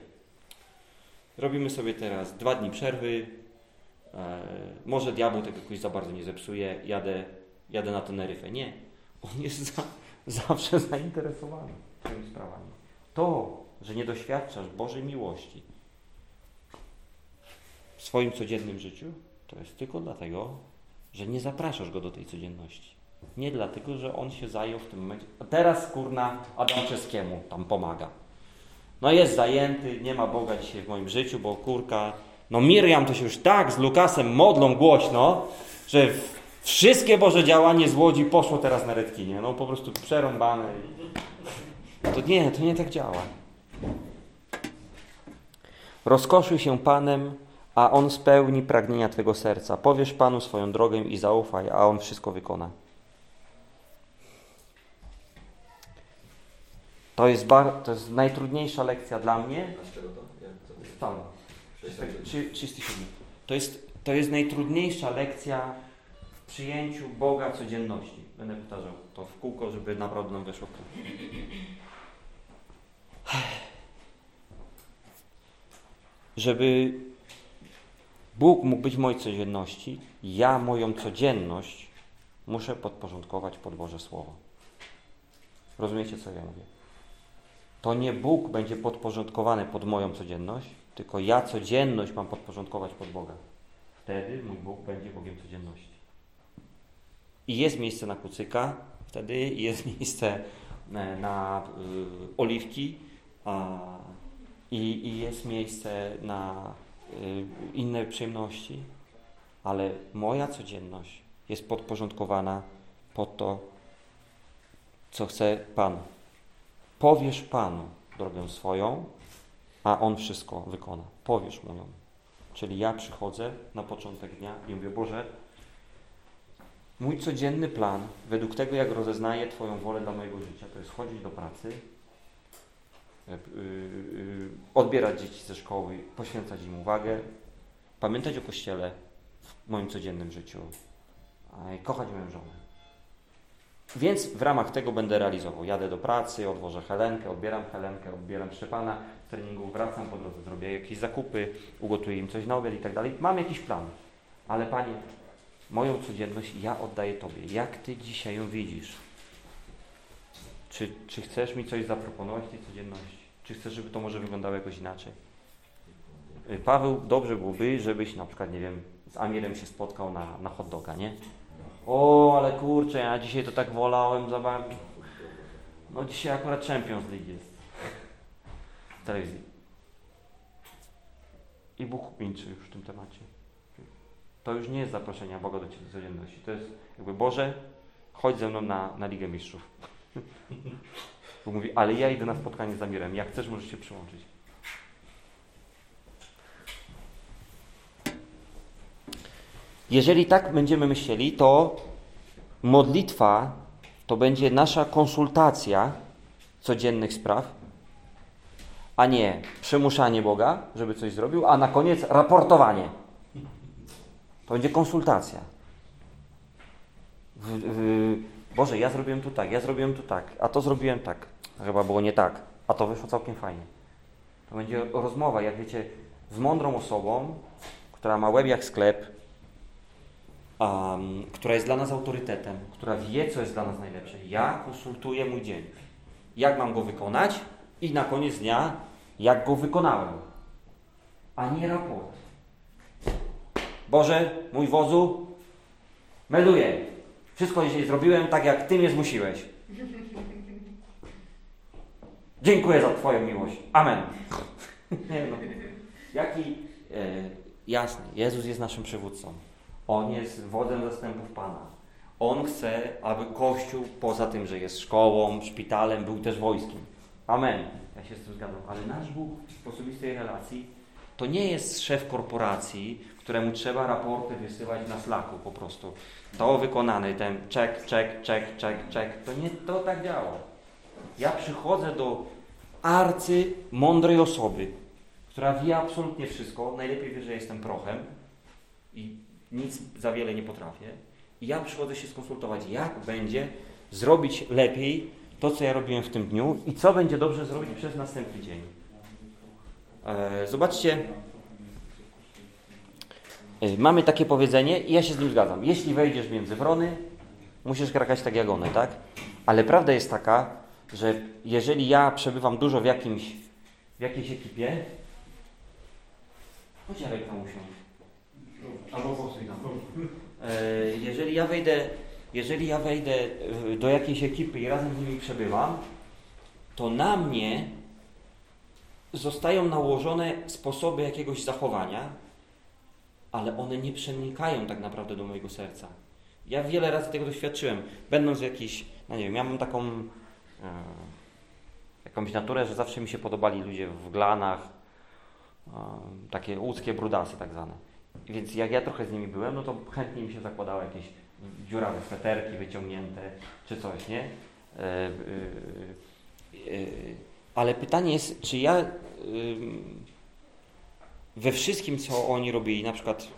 robimy 1.38 1.70
sobie 1.70 1.94
teraz 1.94 2.36
dwa 2.36 2.54
dni 2.54 2.70
przerwy, 2.70 3.26
e, 4.14 4.42
może 4.86 5.12
diabeł 5.12 5.42
tego 5.42 5.58
jakoś 5.58 5.78
za 5.78 5.90
bardzo 5.90 6.10
nie 6.10 6.24
zepsuje, 6.24 6.80
jadę, 6.84 7.24
jadę 7.70 7.90
na 7.92 8.00
Teneryfę. 8.00 8.50
Nie. 8.50 8.72
On 9.22 9.42
jest 9.42 9.74
za, 9.74 9.82
zawsze 10.42 10.80
zainteresowany 10.80 11.72
tymi 12.02 12.26
sprawami. 12.26 12.70
To, 13.14 13.56
że 13.82 13.94
nie 13.94 14.04
doświadczasz 14.04 14.68
Bożej 14.68 15.02
miłości 15.02 15.62
w 17.96 18.02
swoim 18.02 18.32
codziennym 18.32 18.78
życiu, 18.78 19.06
to 19.46 19.58
jest 19.58 19.76
tylko 19.76 20.00
dlatego, 20.00 20.58
że 21.12 21.26
nie 21.26 21.40
zapraszasz 21.40 21.90
go 21.90 22.00
do 22.00 22.10
tej 22.10 22.26
codzienności. 22.26 22.94
Nie 23.36 23.50
dlatego, 23.50 23.96
że 23.96 24.16
on 24.16 24.30
się 24.30 24.48
zajął 24.48 24.78
w 24.78 24.86
tym 24.86 25.00
momencie. 25.00 25.26
A 25.40 25.44
teraz 25.44 25.86
kurna 25.86 26.36
Adam 26.56 26.86
Czeskiemu 26.88 27.42
tam 27.50 27.64
pomaga. 27.64 28.08
No 29.02 29.12
jest 29.12 29.36
zajęty, 29.36 30.00
nie 30.00 30.14
ma 30.14 30.26
Boga 30.26 30.56
dzisiaj 30.56 30.82
w 30.82 30.88
moim 30.88 31.08
życiu, 31.08 31.38
bo 31.38 31.56
kurka. 31.56 32.12
No 32.50 32.60
Miriam 32.60 33.06
to 33.06 33.14
się 33.14 33.24
już 33.24 33.38
tak 33.38 33.72
z 33.72 33.78
Lukasem 33.78 34.34
modlą 34.34 34.74
głośno, 34.74 35.42
że 35.88 36.08
wszystkie 36.62 37.18
Boże 37.18 37.44
działanie 37.44 37.88
z 37.88 37.94
Łodzi 37.94 38.24
poszło 38.24 38.58
teraz 38.58 38.86
na 38.86 38.94
Redkinie. 38.94 39.40
No 39.40 39.54
po 39.54 39.66
prostu 39.66 39.92
przerąbane. 39.92 40.64
To 42.02 42.20
nie, 42.26 42.50
to 42.50 42.62
nie 42.62 42.74
tak 42.74 42.90
działa. 42.90 43.22
Rozkoszuj 46.04 46.58
się 46.58 46.78
Panem, 46.78 47.34
a 47.74 47.90
On 47.90 48.10
spełni 48.10 48.62
pragnienia 48.62 49.08
Twego 49.08 49.34
serca. 49.34 49.76
Powiesz 49.76 50.12
Panu 50.12 50.40
swoją 50.40 50.72
drogę 50.72 50.98
i 50.98 51.16
zaufaj, 51.16 51.70
a 51.70 51.86
On 51.86 51.98
wszystko 51.98 52.32
wykona. 52.32 52.70
To 57.16 57.28
jest, 57.28 57.46
bar, 57.46 57.72
to 57.84 57.90
jest 57.92 58.10
najtrudniejsza 58.10 58.82
lekcja 58.82 59.20
dla 59.20 59.38
mnie. 59.38 59.74
A 59.82 59.84
z 59.84 59.92
czego 59.94 60.08
to? 60.08 60.20
Jak, 60.44 60.52
co 60.68 60.74
to 60.74 60.80
jest? 60.80 61.00
Tam, 61.00 61.14
Sześć 61.80 61.96
tak, 61.96 62.06
razy. 62.08 62.22
trzy- 62.24 62.50
37. 62.52 63.06
To 63.46 63.54
jest, 63.54 63.92
to 64.04 64.12
jest 64.14 64.30
najtrudniejsza 64.30 65.10
lekcja 65.10 65.74
w 66.32 66.46
przyjęciu 66.46 67.08
Boga 67.08 67.50
codzienności. 67.52 68.24
Będę 68.38 68.54
powtarzał 68.56 68.92
to 69.14 69.24
w 69.24 69.38
kółko, 69.40 69.70
żeby 69.70 69.96
naprawdę 69.96 70.32
nam 70.32 70.44
weszło 70.44 70.66
w 70.66 70.70
krew. 70.70 70.86
Żeby 76.36 76.94
Bóg 78.38 78.64
mógł 78.64 78.82
być 78.82 78.96
w 78.96 78.98
mojej 78.98 79.20
codzienności, 79.20 80.00
ja 80.22 80.58
moją 80.58 80.92
codzienność 80.92 81.86
muszę 82.46 82.76
podporządkować 82.76 83.58
pod 83.58 83.74
Boże 83.74 83.98
Słowo. 83.98 84.32
Rozumiecie, 85.78 86.18
co 86.18 86.30
ja 86.30 86.40
mówię? 86.40 86.62
To 87.84 87.94
nie 87.94 88.12
Bóg 88.12 88.48
będzie 88.48 88.76
podporządkowany 88.76 89.64
pod 89.64 89.84
moją 89.84 90.12
codzienność, 90.14 90.66
tylko 90.94 91.18
ja 91.18 91.42
codzienność 91.42 92.12
mam 92.12 92.26
podporządkować 92.26 92.94
pod 92.94 93.08
Boga. 93.08 93.34
Wtedy 94.02 94.42
mój 94.42 94.56
Bóg 94.56 94.80
będzie 94.80 95.10
Bogiem 95.10 95.36
codzienności. 95.36 95.94
I 97.48 97.56
jest 97.56 97.78
miejsce 97.78 98.06
na 98.06 98.16
kucyka, 98.16 98.76
wtedy 99.06 99.34
jest 99.38 99.86
miejsce 99.98 100.44
e, 100.94 101.16
na 101.16 101.62
y, 101.78 102.36
oliwki 102.36 102.94
a, 103.44 103.78
i, 104.70 105.08
i 105.08 105.18
jest 105.18 105.44
miejsce 105.44 106.10
na 106.22 106.72
y, 107.12 107.46
inne 107.74 108.06
przyjemności, 108.06 108.82
ale 109.64 109.90
moja 110.14 110.48
codzienność 110.48 111.22
jest 111.48 111.68
podporządkowana 111.68 112.62
pod 113.14 113.36
to, 113.36 113.58
co 115.10 115.26
chce 115.26 115.64
Pan. 115.74 115.98
Powiesz 117.04 117.42
Panu 117.42 117.84
drogę 118.18 118.48
swoją, 118.48 119.04
a 119.84 120.00
On 120.00 120.16
wszystko 120.16 120.60
wykona. 120.60 121.02
Powiesz 121.24 121.62
Mu 121.62 121.76
ją. 121.76 121.86
Czyli 122.54 122.78
ja 122.78 122.92
przychodzę 122.92 123.52
na 123.74 123.82
początek 123.82 124.34
dnia 124.34 124.54
i 124.68 124.74
mówię, 124.74 124.90
Boże, 124.90 125.24
mój 127.00 127.18
codzienny 127.18 127.68
plan, 127.68 128.06
według 128.28 128.54
tego, 128.54 128.76
jak 128.76 128.90
rozeznaję 128.90 129.48
Twoją 129.48 129.78
wolę 129.78 130.00
dla 130.00 130.12
mojego 130.12 130.38
życia, 130.38 130.66
to 130.72 130.78
jest 130.78 130.90
chodzić 130.90 131.22
do 131.22 131.30
pracy, 131.30 131.72
yy, 133.28 133.38
yy, 133.56 134.48
odbierać 134.74 135.20
dzieci 135.20 135.44
ze 135.44 135.54
szkoły, 135.54 135.98
poświęcać 136.16 136.62
im 136.62 136.80
uwagę, 136.80 137.20
pamiętać 138.00 138.38
o 138.38 138.40
Kościele 138.40 138.90
w 139.66 139.70
moim 139.70 139.90
codziennym 139.90 140.32
życiu, 140.32 140.58
kochać 141.82 142.08
moją 142.08 142.30
żonę. 142.30 142.63
Więc 143.96 144.26
w 144.26 144.42
ramach 144.42 144.70
tego 144.70 144.92
będę 144.92 145.18
realizował. 145.18 145.64
Jadę 145.64 145.88
do 145.88 145.98
pracy, 145.98 146.48
odwożę 146.48 146.82
Helenkę, 146.82 147.30
odbieram 147.30 147.64
Helenkę, 147.72 148.14
odbieram 148.14 148.52
Szczepana 148.52 148.98
z 149.26 149.30
treningu, 149.30 149.66
wracam 149.66 150.06
po 150.06 150.16
drodze, 150.16 150.42
zrobię 150.42 150.72
jakieś 150.72 150.98
zakupy, 150.98 151.54
ugotuję 151.80 152.16
im 152.16 152.28
coś 152.28 152.46
na 152.46 152.56
obiad 152.56 152.74
i 152.74 152.78
tak 152.78 152.94
dalej. 152.94 153.14
Mam 153.20 153.38
jakiś 153.38 153.60
plan. 153.60 153.86
Ale 154.48 154.66
Panie, 154.66 154.92
moją 155.70 156.02
codzienność 156.02 156.54
ja 156.62 156.80
oddaję 156.80 157.14
Tobie. 157.14 157.42
Jak 157.50 157.78
Ty 157.78 157.96
dzisiaj 157.96 158.36
ją 158.36 158.48
widzisz? 158.48 158.92
Czy, 160.70 160.92
czy 161.06 161.22
chcesz 161.22 161.56
mi 161.56 161.64
coś 161.64 161.84
zaproponować 161.84 162.44
w 162.44 162.50
tej 162.50 162.58
codzienności? 162.58 163.18
Czy 163.44 163.54
chcesz, 163.54 163.72
żeby 163.72 163.90
to 163.90 164.00
może 164.00 164.20
wyglądało 164.20 164.54
jakoś 164.54 164.78
inaczej? 164.78 165.12
Y, 166.50 166.58
Paweł, 166.58 167.00
dobrze 167.06 167.36
byłoby, 167.36 167.80
żebyś 167.80 168.16
na 168.16 168.26
przykład, 168.26 168.52
nie 168.52 168.60
wiem, 168.60 168.82
z 169.10 169.16
Amirem 169.16 169.54
się 169.54 169.66
spotkał 169.66 170.12
na, 170.12 170.38
na 170.38 170.50
hot 170.50 170.68
doga, 170.68 170.94
nie? 170.94 171.14
O, 171.86 172.34
ale 172.38 172.52
kurczę, 172.52 172.98
ja 172.98 173.18
dzisiaj 173.18 173.44
to 173.44 173.52
tak 173.52 173.70
wolałem 173.70 174.30
za 174.30 174.40
bardzo. 174.40 174.76
No 175.90 176.04
dzisiaj 176.04 176.32
akurat 176.32 176.66
Champions 176.66 177.10
League 177.10 177.28
jest 177.28 177.52
w 179.02 179.06
telewizji. 179.06 179.42
I 181.78 181.86
Bóg 181.86 182.20
milczy 182.20 182.50
już 182.50 182.58
w 182.58 182.72
tym 182.72 182.82
temacie. 182.82 183.18
To 184.44 184.52
już 184.52 184.68
nie 184.68 184.78
jest 184.78 184.92
zaproszenie 184.92 185.38
Boga 185.38 185.58
do 185.58 185.68
Ciebie 185.68 185.90
codzienności. 185.92 186.38
To 186.44 186.50
jest 186.50 186.64
jakby 186.98 187.14
Boże, 187.14 187.54
chodź 188.12 188.38
ze 188.38 188.48
mną 188.48 188.60
na, 188.60 188.96
na 188.96 189.06
Ligę 189.06 189.28
Mistrzów. 189.28 189.62
Bóg 191.44 191.54
mówi, 191.54 191.72
ale 191.74 191.94
ja 191.94 192.10
idę 192.10 192.26
na 192.26 192.34
spotkanie 192.34 192.76
z 192.76 192.82
Amirem. 192.82 193.14
Jak 193.14 193.28
chcesz, 193.28 193.48
możesz 193.48 193.70
się 193.70 193.76
przyłączyć. 193.76 194.33
Jeżeli 199.90 200.26
tak 200.26 200.52
będziemy 200.52 200.86
myśleli, 200.86 201.32
to 201.32 201.76
modlitwa 202.62 203.52
to 204.06 204.16
będzie 204.16 204.50
nasza 204.50 204.84
konsultacja 204.84 205.92
codziennych 206.60 207.12
spraw, 207.12 207.52
a 208.96 209.06
nie 209.06 209.42
przymuszanie 209.60 210.22
Boga, 210.22 210.58
żeby 210.76 210.94
coś 210.94 211.12
zrobił, 211.12 211.46
a 211.46 211.56
na 211.56 211.68
koniec 211.68 212.02
raportowanie. 212.08 212.88
To 214.46 214.54
będzie 214.54 214.68
konsultacja. 214.68 215.38
W, 217.36 217.60
w, 217.60 218.54
Boże, 218.56 218.78
ja 218.78 218.90
zrobiłem 218.90 219.20
tu 219.20 219.30
tak, 219.30 219.52
ja 219.52 219.60
zrobiłem 219.60 219.94
tu 219.94 220.02
tak, 220.02 220.24
a 220.40 220.48
to 220.48 220.60
zrobiłem 220.60 221.00
tak. 221.00 221.26
Chyba 221.64 221.84
było 221.84 222.00
nie 222.00 222.12
tak, 222.12 222.40
a 222.68 222.74
to 222.74 222.86
wyszło 222.86 223.08
całkiem 223.08 223.34
fajnie. 223.34 223.62
To 224.50 224.56
będzie 224.56 224.84
rozmowa, 224.92 225.42
jak 225.42 225.56
wiecie, 225.56 225.84
z 226.30 226.38
mądrą 226.38 226.76
osobą, 226.76 227.34
która 227.92 228.18
ma 228.18 228.30
łeb 228.30 228.46
jak 228.46 228.64
sklep, 228.64 229.13
um, 230.64 231.24
która 231.32 231.54
jest 231.54 231.66
dla 231.66 231.76
nas 231.76 231.92
autorytetem, 231.92 232.56
która 232.72 232.96
wie, 232.96 233.28
co 233.28 233.40
jest 233.40 233.52
dla 233.52 233.64
nas 233.64 233.78
najlepsze. 233.78 234.18
Ja 234.28 234.62
konsultuję 234.64 235.24
mój 235.24 235.42
dzień. 235.42 235.64
Jak 236.36 236.58
mam 236.58 236.74
go 236.74 236.84
wykonać 236.84 237.40
i 237.80 237.92
na 237.92 238.04
koniec 238.04 238.38
dnia, 238.38 238.76
jak 239.18 239.46
go 239.46 239.56
wykonałem. 239.56 240.08
A 241.36 241.50
nie 241.50 241.68
raport. 241.68 242.06
Boże, 243.88 244.30
mój 244.52 244.66
wozu, 244.66 245.26
melduję. 246.28 246.86
Wszystko 247.34 247.64
dzisiaj 247.64 247.84
zrobiłem 247.86 248.26
tak, 248.26 248.44
jak 248.44 248.68
Ty 248.68 248.78
mnie 248.78 248.90
zmusiłeś. 248.90 249.44
Dziękuję 252.42 252.80
za 252.80 252.94
Twoją 252.94 253.20
miłość. 253.20 253.56
Amen. 253.72 254.02
No. 255.30 255.36
Jaki, 256.14 256.40
e, 256.94 257.30
jasny, 257.68 258.04
Jezus 258.14 258.44
jest 258.44 258.60
naszym 258.60 258.82
przywódcą. 258.82 259.32
On 259.88 260.12
jest 260.12 260.46
wodzem 260.46 260.90
zastępów 260.90 261.28
Pana. 261.28 261.66
On 262.20 262.44
chce, 262.44 262.88
aby 263.02 263.24
Kościół, 263.34 263.84
poza 264.00 264.26
tym, 264.26 264.46
że 264.46 264.58
jest 264.58 264.80
szkołą, 264.80 265.40
szpitalem, 265.42 266.04
był 266.04 266.18
też 266.18 266.38
wojskiem. 266.38 266.80
Amen. 267.26 267.64
Ja 267.96 268.04
się 268.04 268.14
z 268.14 268.24
tym 268.24 268.34
zgadzam. 268.34 268.60
Ale 268.68 268.86
nasz 268.86 269.10
Bóg 269.10 269.30
w 269.64 269.68
osobistej 269.68 270.14
relacji 270.14 270.66
to 271.16 271.26
nie 271.26 271.50
jest 271.50 271.80
szef 271.80 272.08
korporacji, 272.08 273.04
któremu 273.18 273.52
trzeba 273.52 273.86
raporty 273.86 274.34
wysyłać 274.36 274.88
na 274.88 275.00
Slacku 275.00 275.38
po 275.44 275.50
prostu. 275.50 275.92
To 276.38 276.58
wykonany, 276.58 277.14
ten 277.14 277.38
czek, 277.48 277.86
czek, 277.86 278.22
czek, 278.22 278.56
czek, 278.56 278.88
czek. 278.88 279.24
To 279.24 279.32
nie 279.32 279.50
to 279.50 279.80
tak 279.80 280.04
działa. 280.04 280.32
Ja 281.18 281.30
przychodzę 281.30 281.94
do 281.96 282.26
arcy 282.82 283.52
mądrej 283.72 284.20
osoby, 284.20 284.72
która 285.28 285.54
wie 285.54 285.76
absolutnie 285.76 286.26
wszystko, 286.26 286.74
najlepiej 286.76 287.14
wie, 287.14 287.22
że 287.22 287.32
jestem 287.32 287.60
prochem 287.60 287.98
i 288.94 289.16
nic 289.54 289.78
za 289.98 290.12
wiele 290.12 290.34
nie 290.34 290.42
potrafię. 290.42 290.86
I 291.40 291.46
ja 291.46 291.60
przychodzę 291.60 291.96
się 291.96 292.08
skonsultować, 292.08 292.68
jak 292.70 293.00
będzie 293.06 293.48
zrobić 293.90 294.44
lepiej 294.50 295.10
to, 295.40 295.50
co 295.50 295.64
ja 295.64 295.72
robiłem 295.72 296.02
w 296.02 296.08
tym 296.08 296.28
dniu 296.28 296.56
i 296.66 296.74
co 296.74 296.92
będzie 296.92 297.18
dobrze 297.18 297.46
zrobić 297.46 297.70
przez 297.76 297.96
następny 297.96 298.42
dzień. 298.42 298.60
E, 300.06 300.46
zobaczcie, 300.46 300.98
e, 303.60 303.78
mamy 303.78 304.02
takie 304.02 304.24
powiedzenie 304.24 304.80
i 304.80 304.92
ja 304.92 305.02
się 305.02 305.14
z 305.14 305.18
nim 305.18 305.30
zgadzam. 305.30 305.64
Jeśli 305.64 305.94
wejdziesz 305.94 306.30
między 306.30 306.56
wrony, 306.56 306.96
musisz 307.64 307.92
krakać 307.92 308.22
tak 308.22 308.36
jak 308.36 308.48
one, 308.48 308.68
tak? 308.68 308.90
Ale 309.46 309.64
prawda 309.64 309.92
jest 309.92 310.10
taka, 310.10 310.50
że 310.92 311.14
jeżeli 311.44 311.88
ja 311.88 312.10
przebywam 312.10 312.58
dużo 312.58 312.80
w, 312.80 312.84
jakimś, 312.84 313.32
w 313.98 314.00
jakiejś 314.00 314.30
ekipie, 314.30 314.84
chodź 316.88 317.00
Jarek 317.00 317.26
tam 317.26 317.42
usiąść. 317.42 317.83
Albo 318.92 319.08
posłuchaj 319.08 319.46
tam. 319.46 319.56
E, 320.42 320.96
jeżeli 320.96 321.34
ja 321.34 321.46
wejdę, 321.46 321.88
jeżeli 322.34 322.66
ja 322.66 322.78
wejdę 322.78 323.14
e, 323.72 323.76
do 323.76 323.88
jakiejś 323.88 324.22
ekipy 324.22 324.60
i 324.60 324.68
razem 324.68 324.94
z 324.94 324.98
nimi 324.98 325.20
przebywam, 325.20 325.78
to 326.76 326.90
na 326.90 327.16
mnie 327.16 327.68
zostają 329.12 329.64
nałożone 329.64 330.32
sposoby 330.46 331.02
jakiegoś 331.02 331.44
zachowania, 331.44 332.08
ale 333.32 333.58
one 333.58 333.78
nie 333.78 333.92
przenikają 333.92 334.66
tak 334.66 334.80
naprawdę 334.80 335.16
do 335.16 335.24
mojego 335.24 335.48
serca. 335.48 335.88
Ja 336.46 336.64
wiele 336.64 336.90
razy 336.90 337.12
tego 337.12 337.24
doświadczyłem, 337.24 337.82
będąc 338.10 338.38
w 338.38 338.42
jakiejś, 338.42 338.84
no 339.08 339.16
nie 339.16 339.24
wiem, 339.24 339.34
ja 339.34 339.44
mam 339.44 339.58
taką 339.58 339.82
e, 339.82 340.02
jakąś 342.04 342.32
naturę, 342.32 342.66
że 342.66 342.74
zawsze 342.74 343.00
mi 343.00 343.08
się 343.08 343.18
podobali 343.18 343.62
ludzie 343.62 343.86
w 343.86 344.10
glanach, 344.10 344.68
e, 345.66 345.70
takie 346.30 346.58
łódzkie 346.58 346.94
brudasy 346.94 347.36
tak 347.36 347.50
zwane. 347.50 347.72
Więc 348.26 348.54
jak 348.54 348.70
ja 348.70 348.80
trochę 348.80 349.06
z 349.06 349.12
nimi 349.12 349.26
byłem, 349.26 349.54
no 349.54 349.62
to 349.62 349.76
chętnie 349.90 350.22
mi 350.22 350.32
się 350.32 350.40
zakładało 350.40 350.82
jakieś 350.82 351.04
dziurawe 351.68 352.00
sweterki 352.06 352.58
wyciągnięte, 352.58 353.30
czy 353.68 353.76
coś, 353.76 354.08
nie? 354.08 354.20
E, 354.20 354.80
e, 354.80 355.10
e, 356.72 356.86
ale 357.54 357.74
pytanie 357.74 358.12
jest, 358.12 358.40
czy 358.40 358.58
ja 358.58 358.84
we 361.36 361.52
wszystkim, 361.52 361.98
co 361.98 362.28
oni 362.28 362.52
robili, 362.52 362.82
na 362.82 362.92
przykład 362.92 363.28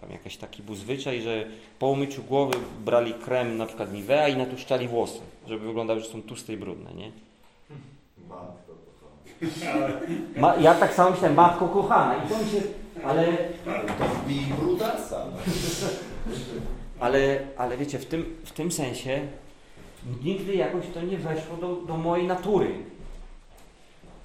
tam 0.00 0.10
jakiś 0.10 0.36
taki 0.36 0.62
był 0.62 0.74
zwyczaj, 0.74 1.22
że 1.22 1.46
po 1.78 1.86
umyciu 1.88 2.22
głowy 2.22 2.58
brali 2.84 3.14
krem 3.14 3.56
na 3.56 3.66
przykład 3.66 3.92
Nivea 3.92 4.28
i 4.28 4.36
natuszczali 4.36 4.88
włosy, 4.88 5.20
żeby 5.46 5.66
wyglądały, 5.66 6.00
że 6.00 6.08
są 6.08 6.22
tłuste 6.22 6.52
i 6.52 6.56
brudne, 6.56 6.94
nie? 6.94 7.10
Matko 8.28 8.72
kochana. 9.00 9.88
Ma, 10.42 10.56
ja 10.56 10.74
tak 10.74 10.94
samo 10.94 11.10
myślałem, 11.10 11.36
matko 11.36 11.68
kochana 11.68 12.24
i 12.24 12.28
to 12.28 12.38
mi 12.38 12.50
się, 12.50 12.60
ale, 13.04 13.26
To 13.98 14.04
wbij 14.04 14.44
ale, 17.00 17.38
ale 17.56 17.76
wiecie, 17.76 17.98
w 17.98 18.06
tym, 18.06 18.36
w 18.44 18.52
tym 18.52 18.72
sensie 18.72 19.20
nigdy 20.24 20.54
jakoś 20.54 20.84
to 20.94 21.02
nie 21.02 21.18
weszło 21.18 21.56
do, 21.56 21.76
do 21.76 21.96
mojej 21.96 22.26
natury. 22.26 22.68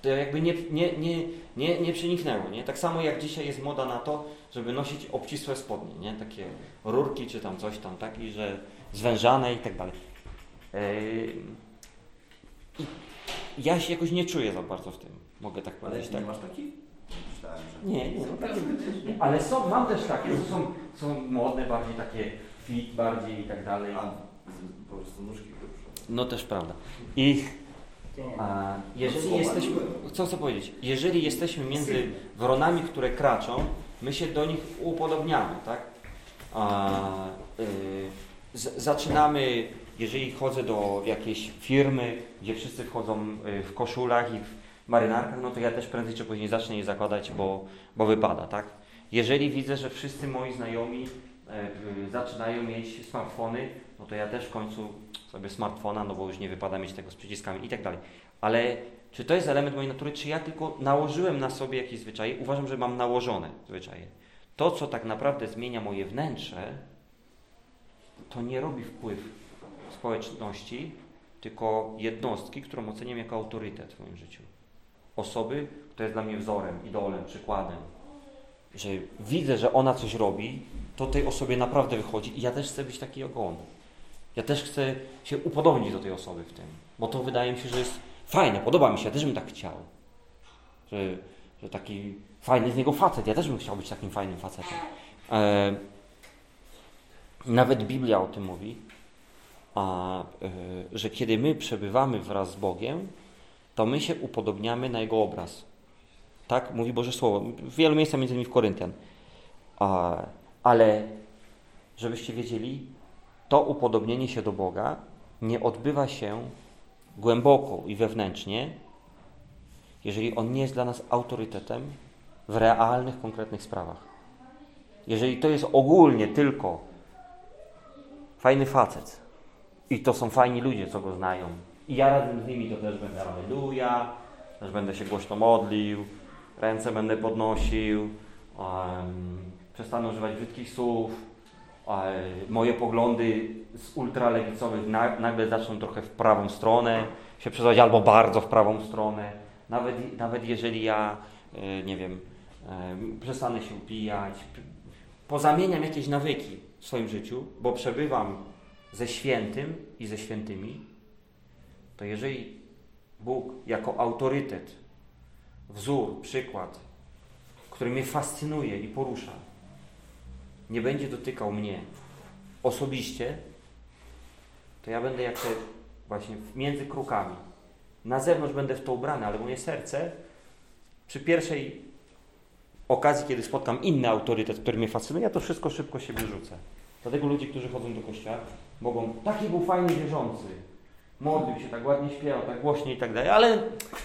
To 0.01 0.09
jakby 0.09 0.41
nie, 0.41 0.53
nie, 0.71 0.97
nie, 0.97 1.23
nie, 1.57 1.81
nie 1.81 1.93
przeniknęło, 1.93 2.49
nie? 2.49 2.63
Tak 2.63 2.79
samo 2.79 3.01
jak 3.01 3.21
dzisiaj 3.21 3.47
jest 3.47 3.63
moda 3.63 3.85
na 3.85 3.97
to, 3.97 4.25
żeby 4.51 4.73
nosić 4.73 5.05
obcisłe 5.11 5.55
spodnie, 5.55 5.95
nie? 5.95 6.13
Takie 6.13 6.45
rurki 6.85 7.27
czy 7.27 7.39
tam 7.39 7.57
coś 7.57 7.77
tam, 7.77 7.97
tak? 7.97 8.19
I 8.19 8.31
że 8.31 8.59
zwężane 8.93 9.53
i 9.53 9.57
tak 9.57 9.77
dalej. 9.77 9.93
Yy, 10.73 11.33
ja 13.57 13.79
się 13.79 13.93
jakoś 13.93 14.11
nie 14.11 14.25
czuję 14.25 14.51
za 14.51 14.63
bardzo 14.63 14.91
w 14.91 14.97
tym, 14.97 15.09
mogę 15.41 15.61
tak 15.61 15.73
Ale 15.81 15.89
powiedzieć, 15.91 16.11
nie 16.11 16.17
tak? 16.17 16.27
masz 16.27 16.37
takich? 16.37 16.65
Nie, 17.85 18.11
nie, 18.11 18.19
no 18.19 18.47
takie, 18.47 18.61
nie, 19.05 19.15
ale 19.19 19.41
są, 19.43 19.69
mam 19.69 19.87
też 19.87 20.03
takie, 20.03 20.29
to 20.29 20.49
są, 20.51 20.65
są 20.95 21.21
modne, 21.29 21.65
bardziej 21.65 21.95
takie 21.95 22.31
fit, 22.67 22.95
bardziej 22.95 23.39
i 23.39 23.43
tak 23.43 23.65
dalej. 23.65 23.93
A, 23.93 24.11
po 24.89 24.95
prostu 24.95 25.21
nóżki 25.23 25.43
grubsze. 25.49 26.03
No 26.09 26.25
też 26.25 26.43
prawda. 26.43 26.73
I 27.15 27.43
a, 28.39 28.73
jeżeli 28.95 29.29
No, 29.31 29.37
jesteśmy, 29.37 29.71
złamaliłem. 29.71 30.11
co 30.13 30.25
chcę 30.25 30.37
powiedzieć, 30.37 30.71
jeżeli 30.81 31.23
jesteśmy 31.23 31.65
między 31.65 32.07
wronami, 32.37 32.81
które 32.81 33.09
kraczą, 33.09 33.63
my 34.01 34.13
się 34.13 34.27
do 34.27 34.45
nich 34.45 34.59
upodobniamy, 34.81 35.55
tak? 35.65 35.81
A, 36.53 36.89
y, 37.59 37.67
z, 38.53 38.77
zaczynamy, 38.83 39.67
jeżeli 39.99 40.31
chodzę 40.31 40.63
do 40.63 41.03
jakiejś 41.05 41.51
firmy, 41.59 42.17
gdzie 42.41 42.55
wszyscy 42.55 42.83
wchodzą 42.83 43.37
y, 43.59 43.63
w 43.63 43.73
koszulach 43.73 44.33
i 44.33 44.37
w 44.39 44.60
marynarkach, 44.87 45.41
no 45.41 45.51
to 45.51 45.59
ja 45.59 45.71
też 45.71 45.87
prędzej 45.87 46.15
czy 46.15 46.25
później 46.25 46.47
zacznę 46.47 46.77
je 46.77 46.83
zakładać, 46.83 47.31
bo, 47.31 47.65
bo 47.95 48.05
wypada, 48.05 48.47
tak? 48.47 48.65
Jeżeli 49.11 49.49
widzę, 49.49 49.77
że 49.77 49.89
wszyscy 49.89 50.27
moi 50.27 50.53
znajomi 50.53 51.07
e, 51.49 51.67
y, 52.07 52.09
zaczynają 52.09 52.63
mieć 52.63 53.05
smartfony, 53.09 53.69
no 53.99 54.05
to 54.05 54.15
ja 54.15 54.27
też 54.27 54.45
w 54.45 54.51
końcu 54.51 54.93
sobie 55.27 55.49
smartfona, 55.49 56.03
no 56.03 56.15
bo 56.15 56.27
już 56.27 56.39
nie 56.39 56.49
wypada 56.49 56.77
mieć 56.77 56.93
tego 56.93 57.11
z 57.11 57.15
przyciskami 57.15 57.65
i 57.65 57.69
tak 57.69 57.81
dalej. 57.81 57.99
Ale 58.41 58.77
czy 59.11 59.25
to 59.25 59.33
jest 59.33 59.47
element 59.47 59.75
mojej 59.75 59.91
natury, 59.91 60.11
czy 60.11 60.29
ja 60.29 60.39
tylko 60.39 60.77
nałożyłem 60.79 61.39
na 61.39 61.49
sobie 61.49 61.77
jakieś 61.77 61.99
zwyczaje? 61.99 62.37
Uważam, 62.39 62.67
że 62.67 62.77
mam 62.77 62.97
nałożone 62.97 63.49
zwyczaje. 63.67 64.07
To, 64.55 64.71
co 64.71 64.87
tak 64.87 65.05
naprawdę 65.05 65.47
zmienia 65.47 65.81
moje 65.81 66.05
wnętrze, 66.05 66.77
to 68.29 68.41
nie 68.41 68.61
robi 68.61 68.83
wpływ 68.83 69.19
społeczności, 69.93 70.91
tylko 71.41 71.95
jednostki, 71.97 72.61
którą 72.61 72.89
oceniam 72.89 73.17
jako 73.17 73.35
autorytet 73.35 73.93
w 73.93 73.99
moim 73.99 74.17
życiu. 74.17 74.41
Osoby, 75.21 75.67
która 75.89 76.05
jest 76.05 76.15
dla 76.15 76.23
mnie 76.23 76.37
wzorem, 76.37 76.79
idolem, 76.85 77.25
przykładem. 77.25 77.77
Że 78.75 78.89
widzę, 79.19 79.57
że 79.57 79.73
ona 79.73 79.93
coś 79.93 80.13
robi, 80.13 80.61
to 80.95 81.07
tej 81.07 81.27
osobie 81.27 81.57
naprawdę 81.57 81.97
wychodzi 81.97 82.39
i 82.39 82.41
ja 82.41 82.51
też 82.51 82.69
chcę 82.69 82.83
być 82.83 82.99
taki 82.99 83.19
jak 83.19 83.37
on. 83.37 83.55
Ja 84.35 84.43
też 84.43 84.63
chcę 84.63 84.95
się 85.23 85.37
upodobnić 85.37 85.91
do 85.91 85.99
tej 85.99 86.11
osoby 86.11 86.43
w 86.43 86.53
tym, 86.53 86.65
bo 86.99 87.07
to 87.07 87.23
wydaje 87.23 87.53
mi 87.53 87.59
się, 87.59 87.69
że 87.69 87.79
jest 87.79 87.93
fajne, 88.25 88.59
podoba 88.59 88.91
mi 88.91 88.97
się, 88.97 89.05
ja 89.05 89.11
też 89.11 89.25
bym 89.25 89.35
tak 89.35 89.47
chciał. 89.47 89.73
Że, 90.91 90.97
że 91.63 91.69
taki 91.69 92.15
fajny 92.41 92.71
z 92.71 92.75
niego 92.75 92.91
facet, 92.91 93.27
ja 93.27 93.33
też 93.33 93.47
bym 93.47 93.57
chciał 93.57 93.75
być 93.75 93.89
takim 93.89 94.09
fajnym 94.09 94.37
facetem. 94.37 94.77
E, 95.31 95.75
nawet 97.45 97.83
Biblia 97.83 98.21
o 98.21 98.27
tym 98.27 98.45
mówi, 98.45 98.75
a, 99.75 100.19
e, 100.21 100.25
że 100.93 101.09
kiedy 101.09 101.37
my 101.37 101.55
przebywamy 101.55 102.19
wraz 102.19 102.51
z 102.51 102.55
Bogiem, 102.55 103.07
to 103.75 103.85
my 103.85 104.01
się 104.01 104.15
upodobniamy 104.15 104.89
na 104.89 104.99
Jego 104.99 105.21
obraz. 105.21 105.65
Tak 106.47 106.73
mówi 106.73 106.93
Boże 106.93 107.11
Słowo. 107.11 107.39
W 107.39 107.75
wielu 107.75 107.95
miejscach, 107.95 108.19
między 108.19 108.33
innymi 108.33 108.49
w 108.49 108.53
Koryntian. 108.53 108.91
Ale 110.63 111.07
żebyście 111.97 112.33
wiedzieli, 112.33 112.85
to 113.49 113.61
upodobnienie 113.61 114.27
się 114.27 114.41
do 114.41 114.51
Boga 114.51 114.95
nie 115.41 115.59
odbywa 115.59 116.07
się 116.07 116.49
głęboko 117.17 117.83
i 117.85 117.95
wewnętrznie, 117.95 118.73
jeżeli 120.03 120.35
On 120.35 120.51
nie 120.51 120.61
jest 120.61 120.73
dla 120.73 120.85
nas 120.85 121.03
autorytetem 121.09 121.91
w 122.47 122.55
realnych, 122.55 123.21
konkretnych 123.21 123.63
sprawach. 123.63 123.97
Jeżeli 125.07 125.37
to 125.37 125.49
jest 125.49 125.67
ogólnie 125.73 126.27
tylko 126.27 126.79
fajny 128.37 128.65
facet 128.65 129.19
i 129.89 129.99
to 129.99 130.13
są 130.13 130.29
fajni 130.29 130.61
ludzie, 130.61 130.87
co 130.87 130.99
go 130.99 131.15
znają, 131.15 131.47
i 131.91 131.95
ja 131.95 132.09
razem 132.09 132.41
z 132.41 132.47
nimi 132.47 132.69
to 132.69 132.75
też 132.75 132.97
będę 132.97 133.21
aleluja, 133.23 134.13
też 134.59 134.71
będę 134.71 134.95
się 134.95 135.05
głośno 135.05 135.35
modlił, 135.35 136.05
ręce 136.57 136.91
będę 136.91 137.17
podnosił, 137.17 138.01
um, 138.01 139.37
przestanę 139.73 140.07
używać 140.07 140.35
brzydkich 140.35 140.69
słów, 140.69 141.11
um, 141.87 141.99
moje 142.49 142.73
poglądy 142.73 143.55
z 143.75 143.97
ultralewicowych 143.97 144.87
na, 144.87 145.19
nagle 145.19 145.47
zaczną 145.47 145.79
trochę 145.79 146.01
w 146.01 146.09
prawą 146.09 146.49
stronę 146.49 147.03
się 147.39 147.51
przesuwać, 147.51 147.77
albo 147.77 148.01
bardzo 148.01 148.41
w 148.41 148.45
prawą 148.45 148.81
stronę. 148.81 149.31
Nawet, 149.69 150.17
nawet 150.17 150.47
jeżeli 150.47 150.83
ja, 150.83 151.17
e, 151.55 151.83
nie 151.83 151.97
wiem, 151.97 152.19
e, 152.69 152.95
przestanę 153.21 153.61
się 153.61 153.75
upijać, 153.75 154.33
pozamieniam 155.27 155.83
jakieś 155.83 156.07
nawyki 156.07 156.57
w 156.79 156.85
swoim 156.85 157.07
życiu, 157.07 157.43
bo 157.61 157.71
przebywam 157.73 158.37
ze 158.91 159.07
świętym 159.07 159.75
i 159.99 160.07
ze 160.07 160.17
świętymi, 160.17 160.90
to 162.01 162.05
jeżeli 162.05 162.57
Bóg 163.19 163.53
jako 163.67 163.99
autorytet, 163.99 164.71
wzór, 165.69 166.21
przykład, 166.21 166.79
który 167.71 167.89
mnie 167.89 168.03
fascynuje 168.03 168.79
i 168.79 168.87
porusza, 168.87 169.31
nie 170.69 170.81
będzie 170.81 171.07
dotykał 171.07 171.51
mnie 171.51 171.79
osobiście, 172.63 173.37
to 174.85 174.91
ja 174.91 175.01
będę 175.01 175.23
jak 175.23 175.39
te 175.39 175.47
właśnie 176.07 176.35
między 176.55 176.85
krukami. 176.85 177.35
Na 178.05 178.19
zewnątrz 178.19 178.55
będę 178.55 178.75
w 178.75 178.83
to 178.83 178.93
ubrany, 178.93 179.25
ale 179.25 179.39
moje 179.39 179.57
serce 179.57 180.11
przy 181.07 181.19
pierwszej 181.19 181.81
okazji, 182.87 183.27
kiedy 183.27 183.43
spotkam 183.43 183.81
inny 183.81 184.09
autorytet, 184.09 184.59
który 184.59 184.77
mnie 184.77 184.87
fascynuje, 184.87 185.23
ja 185.23 185.29
to 185.29 185.39
wszystko 185.39 185.69
szybko 185.69 185.99
siebie 185.99 186.21
rzucę. 186.27 186.57
Dlatego 187.03 187.27
ludzie, 187.27 187.47
którzy 187.47 187.69
chodzą 187.69 187.93
do 187.93 188.01
kościoła, 188.01 188.37
mogą, 188.81 189.13
taki 189.23 189.49
był 189.49 189.65
fajny 189.65 189.95
wierzący, 189.95 190.70
modlił 191.21 191.59
się, 191.59 191.69
tak 191.69 191.87
ładnie 191.87 192.09
śpiewał, 192.09 192.41
tak 192.41 192.61
głośnie 192.61 192.93
i 192.93 192.97
tak 192.97 193.13
dalej, 193.13 193.29
ale 193.29 193.63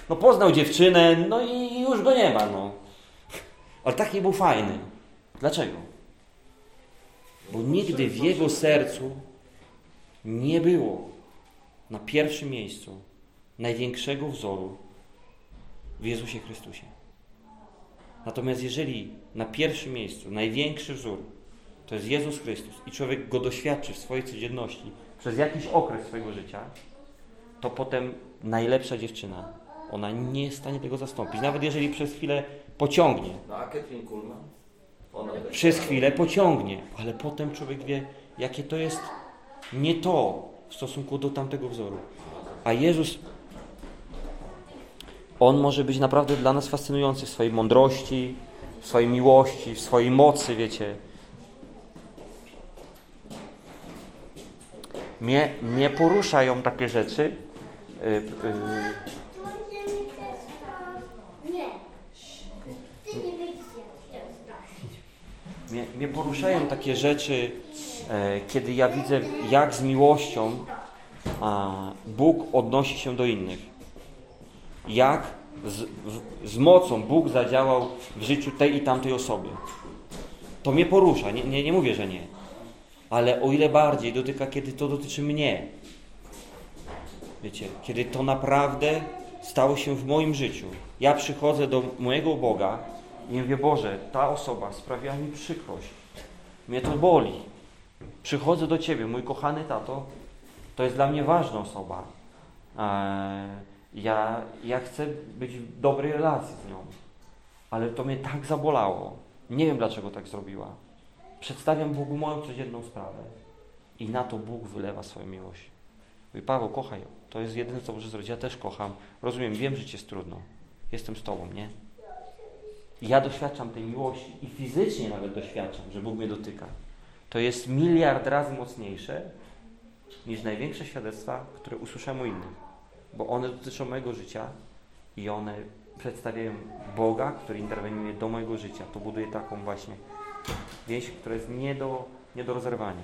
no 0.08 0.16
poznał 0.16 0.52
dziewczynę, 0.52 1.16
no 1.28 1.40
i 1.40 1.80
już 1.80 2.02
go 2.02 2.14
nie 2.14 2.34
ma, 2.34 2.46
no. 2.46 2.72
Ale 3.84 3.94
taki 3.94 4.20
był 4.20 4.32
fajny. 4.32 4.78
Dlaczego? 5.40 5.76
Bo 7.52 7.62
nigdy 7.62 8.08
w 8.08 8.16
jego 8.16 8.48
sercu 8.48 9.10
nie 10.24 10.60
było 10.60 11.08
na 11.90 11.98
pierwszym 11.98 12.50
miejscu 12.50 13.00
największego 13.58 14.28
wzoru 14.28 14.76
w 16.00 16.04
Jezusie 16.04 16.38
Chrystusie. 16.38 16.82
Natomiast 18.26 18.62
jeżeli 18.62 19.10
na 19.34 19.44
pierwszym 19.44 19.92
miejscu 19.92 20.30
największy 20.30 20.94
wzór 20.94 21.18
to 21.86 21.94
jest 21.94 22.08
Jezus 22.08 22.38
Chrystus 22.38 22.74
i 22.86 22.90
człowiek 22.90 23.28
go 23.28 23.40
doświadczy 23.40 23.92
w 23.92 23.98
swojej 23.98 24.24
codzienności 24.24 24.92
przez 25.18 25.38
jakiś 25.38 25.66
okres 25.66 26.06
swojego 26.06 26.32
życia, 26.32 26.60
to 27.60 27.70
potem 27.70 28.14
najlepsza 28.44 28.98
dziewczyna, 28.98 29.48
ona 29.90 30.10
nie 30.10 30.44
jest 30.44 30.56
w 30.56 30.60
stanie 30.60 30.80
tego 30.80 30.96
zastąpić. 30.96 31.40
Nawet 31.40 31.62
jeżeli 31.62 31.88
przez 31.88 32.12
chwilę 32.12 32.42
pociągnie, 32.78 33.30
No 33.48 33.56
a 33.56 33.66
Catherine 33.66 34.06
Kuhlman? 34.06 34.38
Przez 35.50 35.78
chwilę 35.78 36.12
pociągnie, 36.12 36.82
ale 36.98 37.12
potem 37.12 37.52
człowiek 37.52 37.84
wie, 37.84 38.06
jakie 38.38 38.62
to 38.62 38.76
jest 38.76 39.00
nie 39.72 39.94
to 39.94 40.42
w 40.68 40.74
stosunku 40.74 41.18
do 41.18 41.30
tamtego 41.30 41.68
wzoru. 41.68 41.96
A 42.64 42.72
Jezus, 42.72 43.18
On 45.40 45.60
może 45.60 45.84
być 45.84 45.98
naprawdę 45.98 46.36
dla 46.36 46.52
nas 46.52 46.68
fascynujący 46.68 47.26
w 47.26 47.28
swojej 47.28 47.52
mądrości, 47.52 48.34
w 48.80 48.86
swojej 48.86 49.08
miłości, 49.08 49.74
w 49.74 49.80
swojej 49.80 50.10
mocy, 50.10 50.56
wiecie. 50.56 50.96
Mnie, 55.20 55.50
mnie 55.62 55.90
poruszają 55.90 56.62
takie 56.62 56.88
rzeczy. 56.88 57.36
Y, 58.02 58.06
y. 58.06 58.22
Mnie, 65.70 65.84
mnie 65.96 66.08
poruszają 66.08 66.66
takie 66.66 66.96
rzeczy, 66.96 67.50
e, 68.10 68.40
kiedy 68.48 68.74
ja 68.74 68.88
widzę, 68.88 69.20
jak 69.50 69.74
z 69.74 69.82
miłością 69.82 70.64
Bóg 72.06 72.46
odnosi 72.52 72.98
się 72.98 73.16
do 73.16 73.24
innych. 73.24 73.58
Jak 74.88 75.22
z, 75.64 75.88
z 76.44 76.58
mocą 76.58 77.02
Bóg 77.02 77.28
zadziałał 77.28 77.88
w 78.16 78.22
życiu 78.22 78.50
tej 78.50 78.76
i 78.76 78.80
tamtej 78.80 79.12
osoby. 79.12 79.48
To 80.62 80.72
mnie 80.72 80.86
porusza, 80.86 81.30
nie, 81.30 81.44
nie, 81.44 81.62
nie 81.62 81.72
mówię, 81.72 81.94
że 81.94 82.06
nie. 82.06 82.20
Ale 83.10 83.42
o 83.42 83.52
ile 83.52 83.68
bardziej 83.68 84.12
dotyka, 84.12 84.46
kiedy 84.46 84.72
to 84.72 84.88
dotyczy 84.88 85.22
mnie. 85.22 85.66
Wiecie, 87.46 87.68
kiedy 87.82 88.04
to 88.04 88.22
naprawdę 88.22 89.00
stało 89.42 89.76
się 89.76 89.94
w 89.94 90.06
moim 90.06 90.34
życiu. 90.34 90.66
Ja 91.00 91.14
przychodzę 91.14 91.66
do 91.66 91.82
mojego 91.98 92.34
Boga 92.34 92.78
i 93.30 93.40
mówię, 93.40 93.56
Boże, 93.56 93.98
ta 94.12 94.28
osoba 94.28 94.72
sprawiła 94.72 95.14
mi 95.14 95.32
przykrość. 95.32 95.88
Mnie 96.68 96.80
to 96.80 96.90
boli. 96.90 97.32
Przychodzę 98.22 98.66
do 98.66 98.78
Ciebie, 98.78 99.06
mój 99.06 99.22
kochany 99.22 99.64
tato, 99.64 100.06
to 100.76 100.82
jest 100.82 100.96
dla 100.96 101.06
mnie 101.06 101.24
ważna 101.24 101.60
osoba. 101.60 102.02
Eee, 102.78 103.48
ja, 103.94 104.42
ja 104.64 104.80
chcę 104.80 105.06
być 105.38 105.58
w 105.58 105.80
dobrej 105.80 106.12
relacji 106.12 106.56
z 106.66 106.70
nią. 106.70 106.76
Ale 107.70 107.88
to 107.88 108.04
mnie 108.04 108.16
tak 108.16 108.46
zabolało. 108.46 109.16
Nie 109.50 109.66
wiem, 109.66 109.78
dlaczego 109.78 110.10
tak 110.10 110.28
zrobiła. 110.28 110.68
Przedstawiam 111.40 111.94
Bogu 111.94 112.16
moją 112.16 112.42
codzienną 112.42 112.82
sprawę. 112.82 113.22
I 113.98 114.08
na 114.08 114.24
to 114.24 114.38
Bóg 114.38 114.64
wylewa 114.64 115.02
swoją 115.02 115.26
miłość. 115.26 115.70
Mówi, 116.34 116.46
Paweł, 116.46 116.68
kochaj 116.68 117.00
ją. 117.00 117.15
To 117.30 117.40
jest 117.40 117.56
jedyne, 117.56 117.80
co 117.80 117.92
możesz 117.92 118.08
zrobić. 118.08 118.28
Ja 118.28 118.36
też 118.36 118.56
kocham. 118.56 118.92
Rozumiem, 119.22 119.54
wiem, 119.54 119.76
że 119.76 119.84
Ci 119.84 119.96
jest 119.96 120.08
trudno. 120.08 120.40
Jestem 120.92 121.16
z 121.16 121.22
Tobą, 121.22 121.46
nie? 121.52 121.68
I 123.02 123.08
ja 123.08 123.20
doświadczam 123.20 123.70
tej 123.70 123.82
miłości 123.82 124.32
i 124.42 124.46
fizycznie 124.46 125.08
nawet 125.08 125.34
doświadczam, 125.34 125.84
że 125.92 126.00
Bóg 126.00 126.16
mnie 126.16 126.28
dotyka. 126.28 126.66
To 127.30 127.38
jest 127.38 127.68
miliard 127.68 128.26
razy 128.26 128.52
mocniejsze 128.52 129.22
niż 130.26 130.42
największe 130.42 130.86
świadectwa, 130.86 131.46
które 131.54 131.76
usłyszałem 131.76 132.20
u 132.20 132.24
innych. 132.24 132.66
Bo 133.14 133.26
one 133.26 133.48
dotyczą 133.48 133.84
mojego 133.84 134.12
życia 134.12 134.46
i 135.16 135.28
one 135.28 135.54
przedstawiają 135.98 136.54
Boga, 136.96 137.32
który 137.32 137.58
interweniuje 137.58 138.14
do 138.14 138.28
mojego 138.28 138.56
życia. 138.56 138.84
To 138.94 139.00
buduje 139.00 139.26
taką 139.32 139.64
właśnie 139.64 139.94
więź, 140.88 141.10
która 141.10 141.34
jest 141.34 141.48
nie 141.50 141.74
do, 141.74 142.04
nie 142.36 142.44
do 142.44 142.54
rozerwania. 142.54 143.02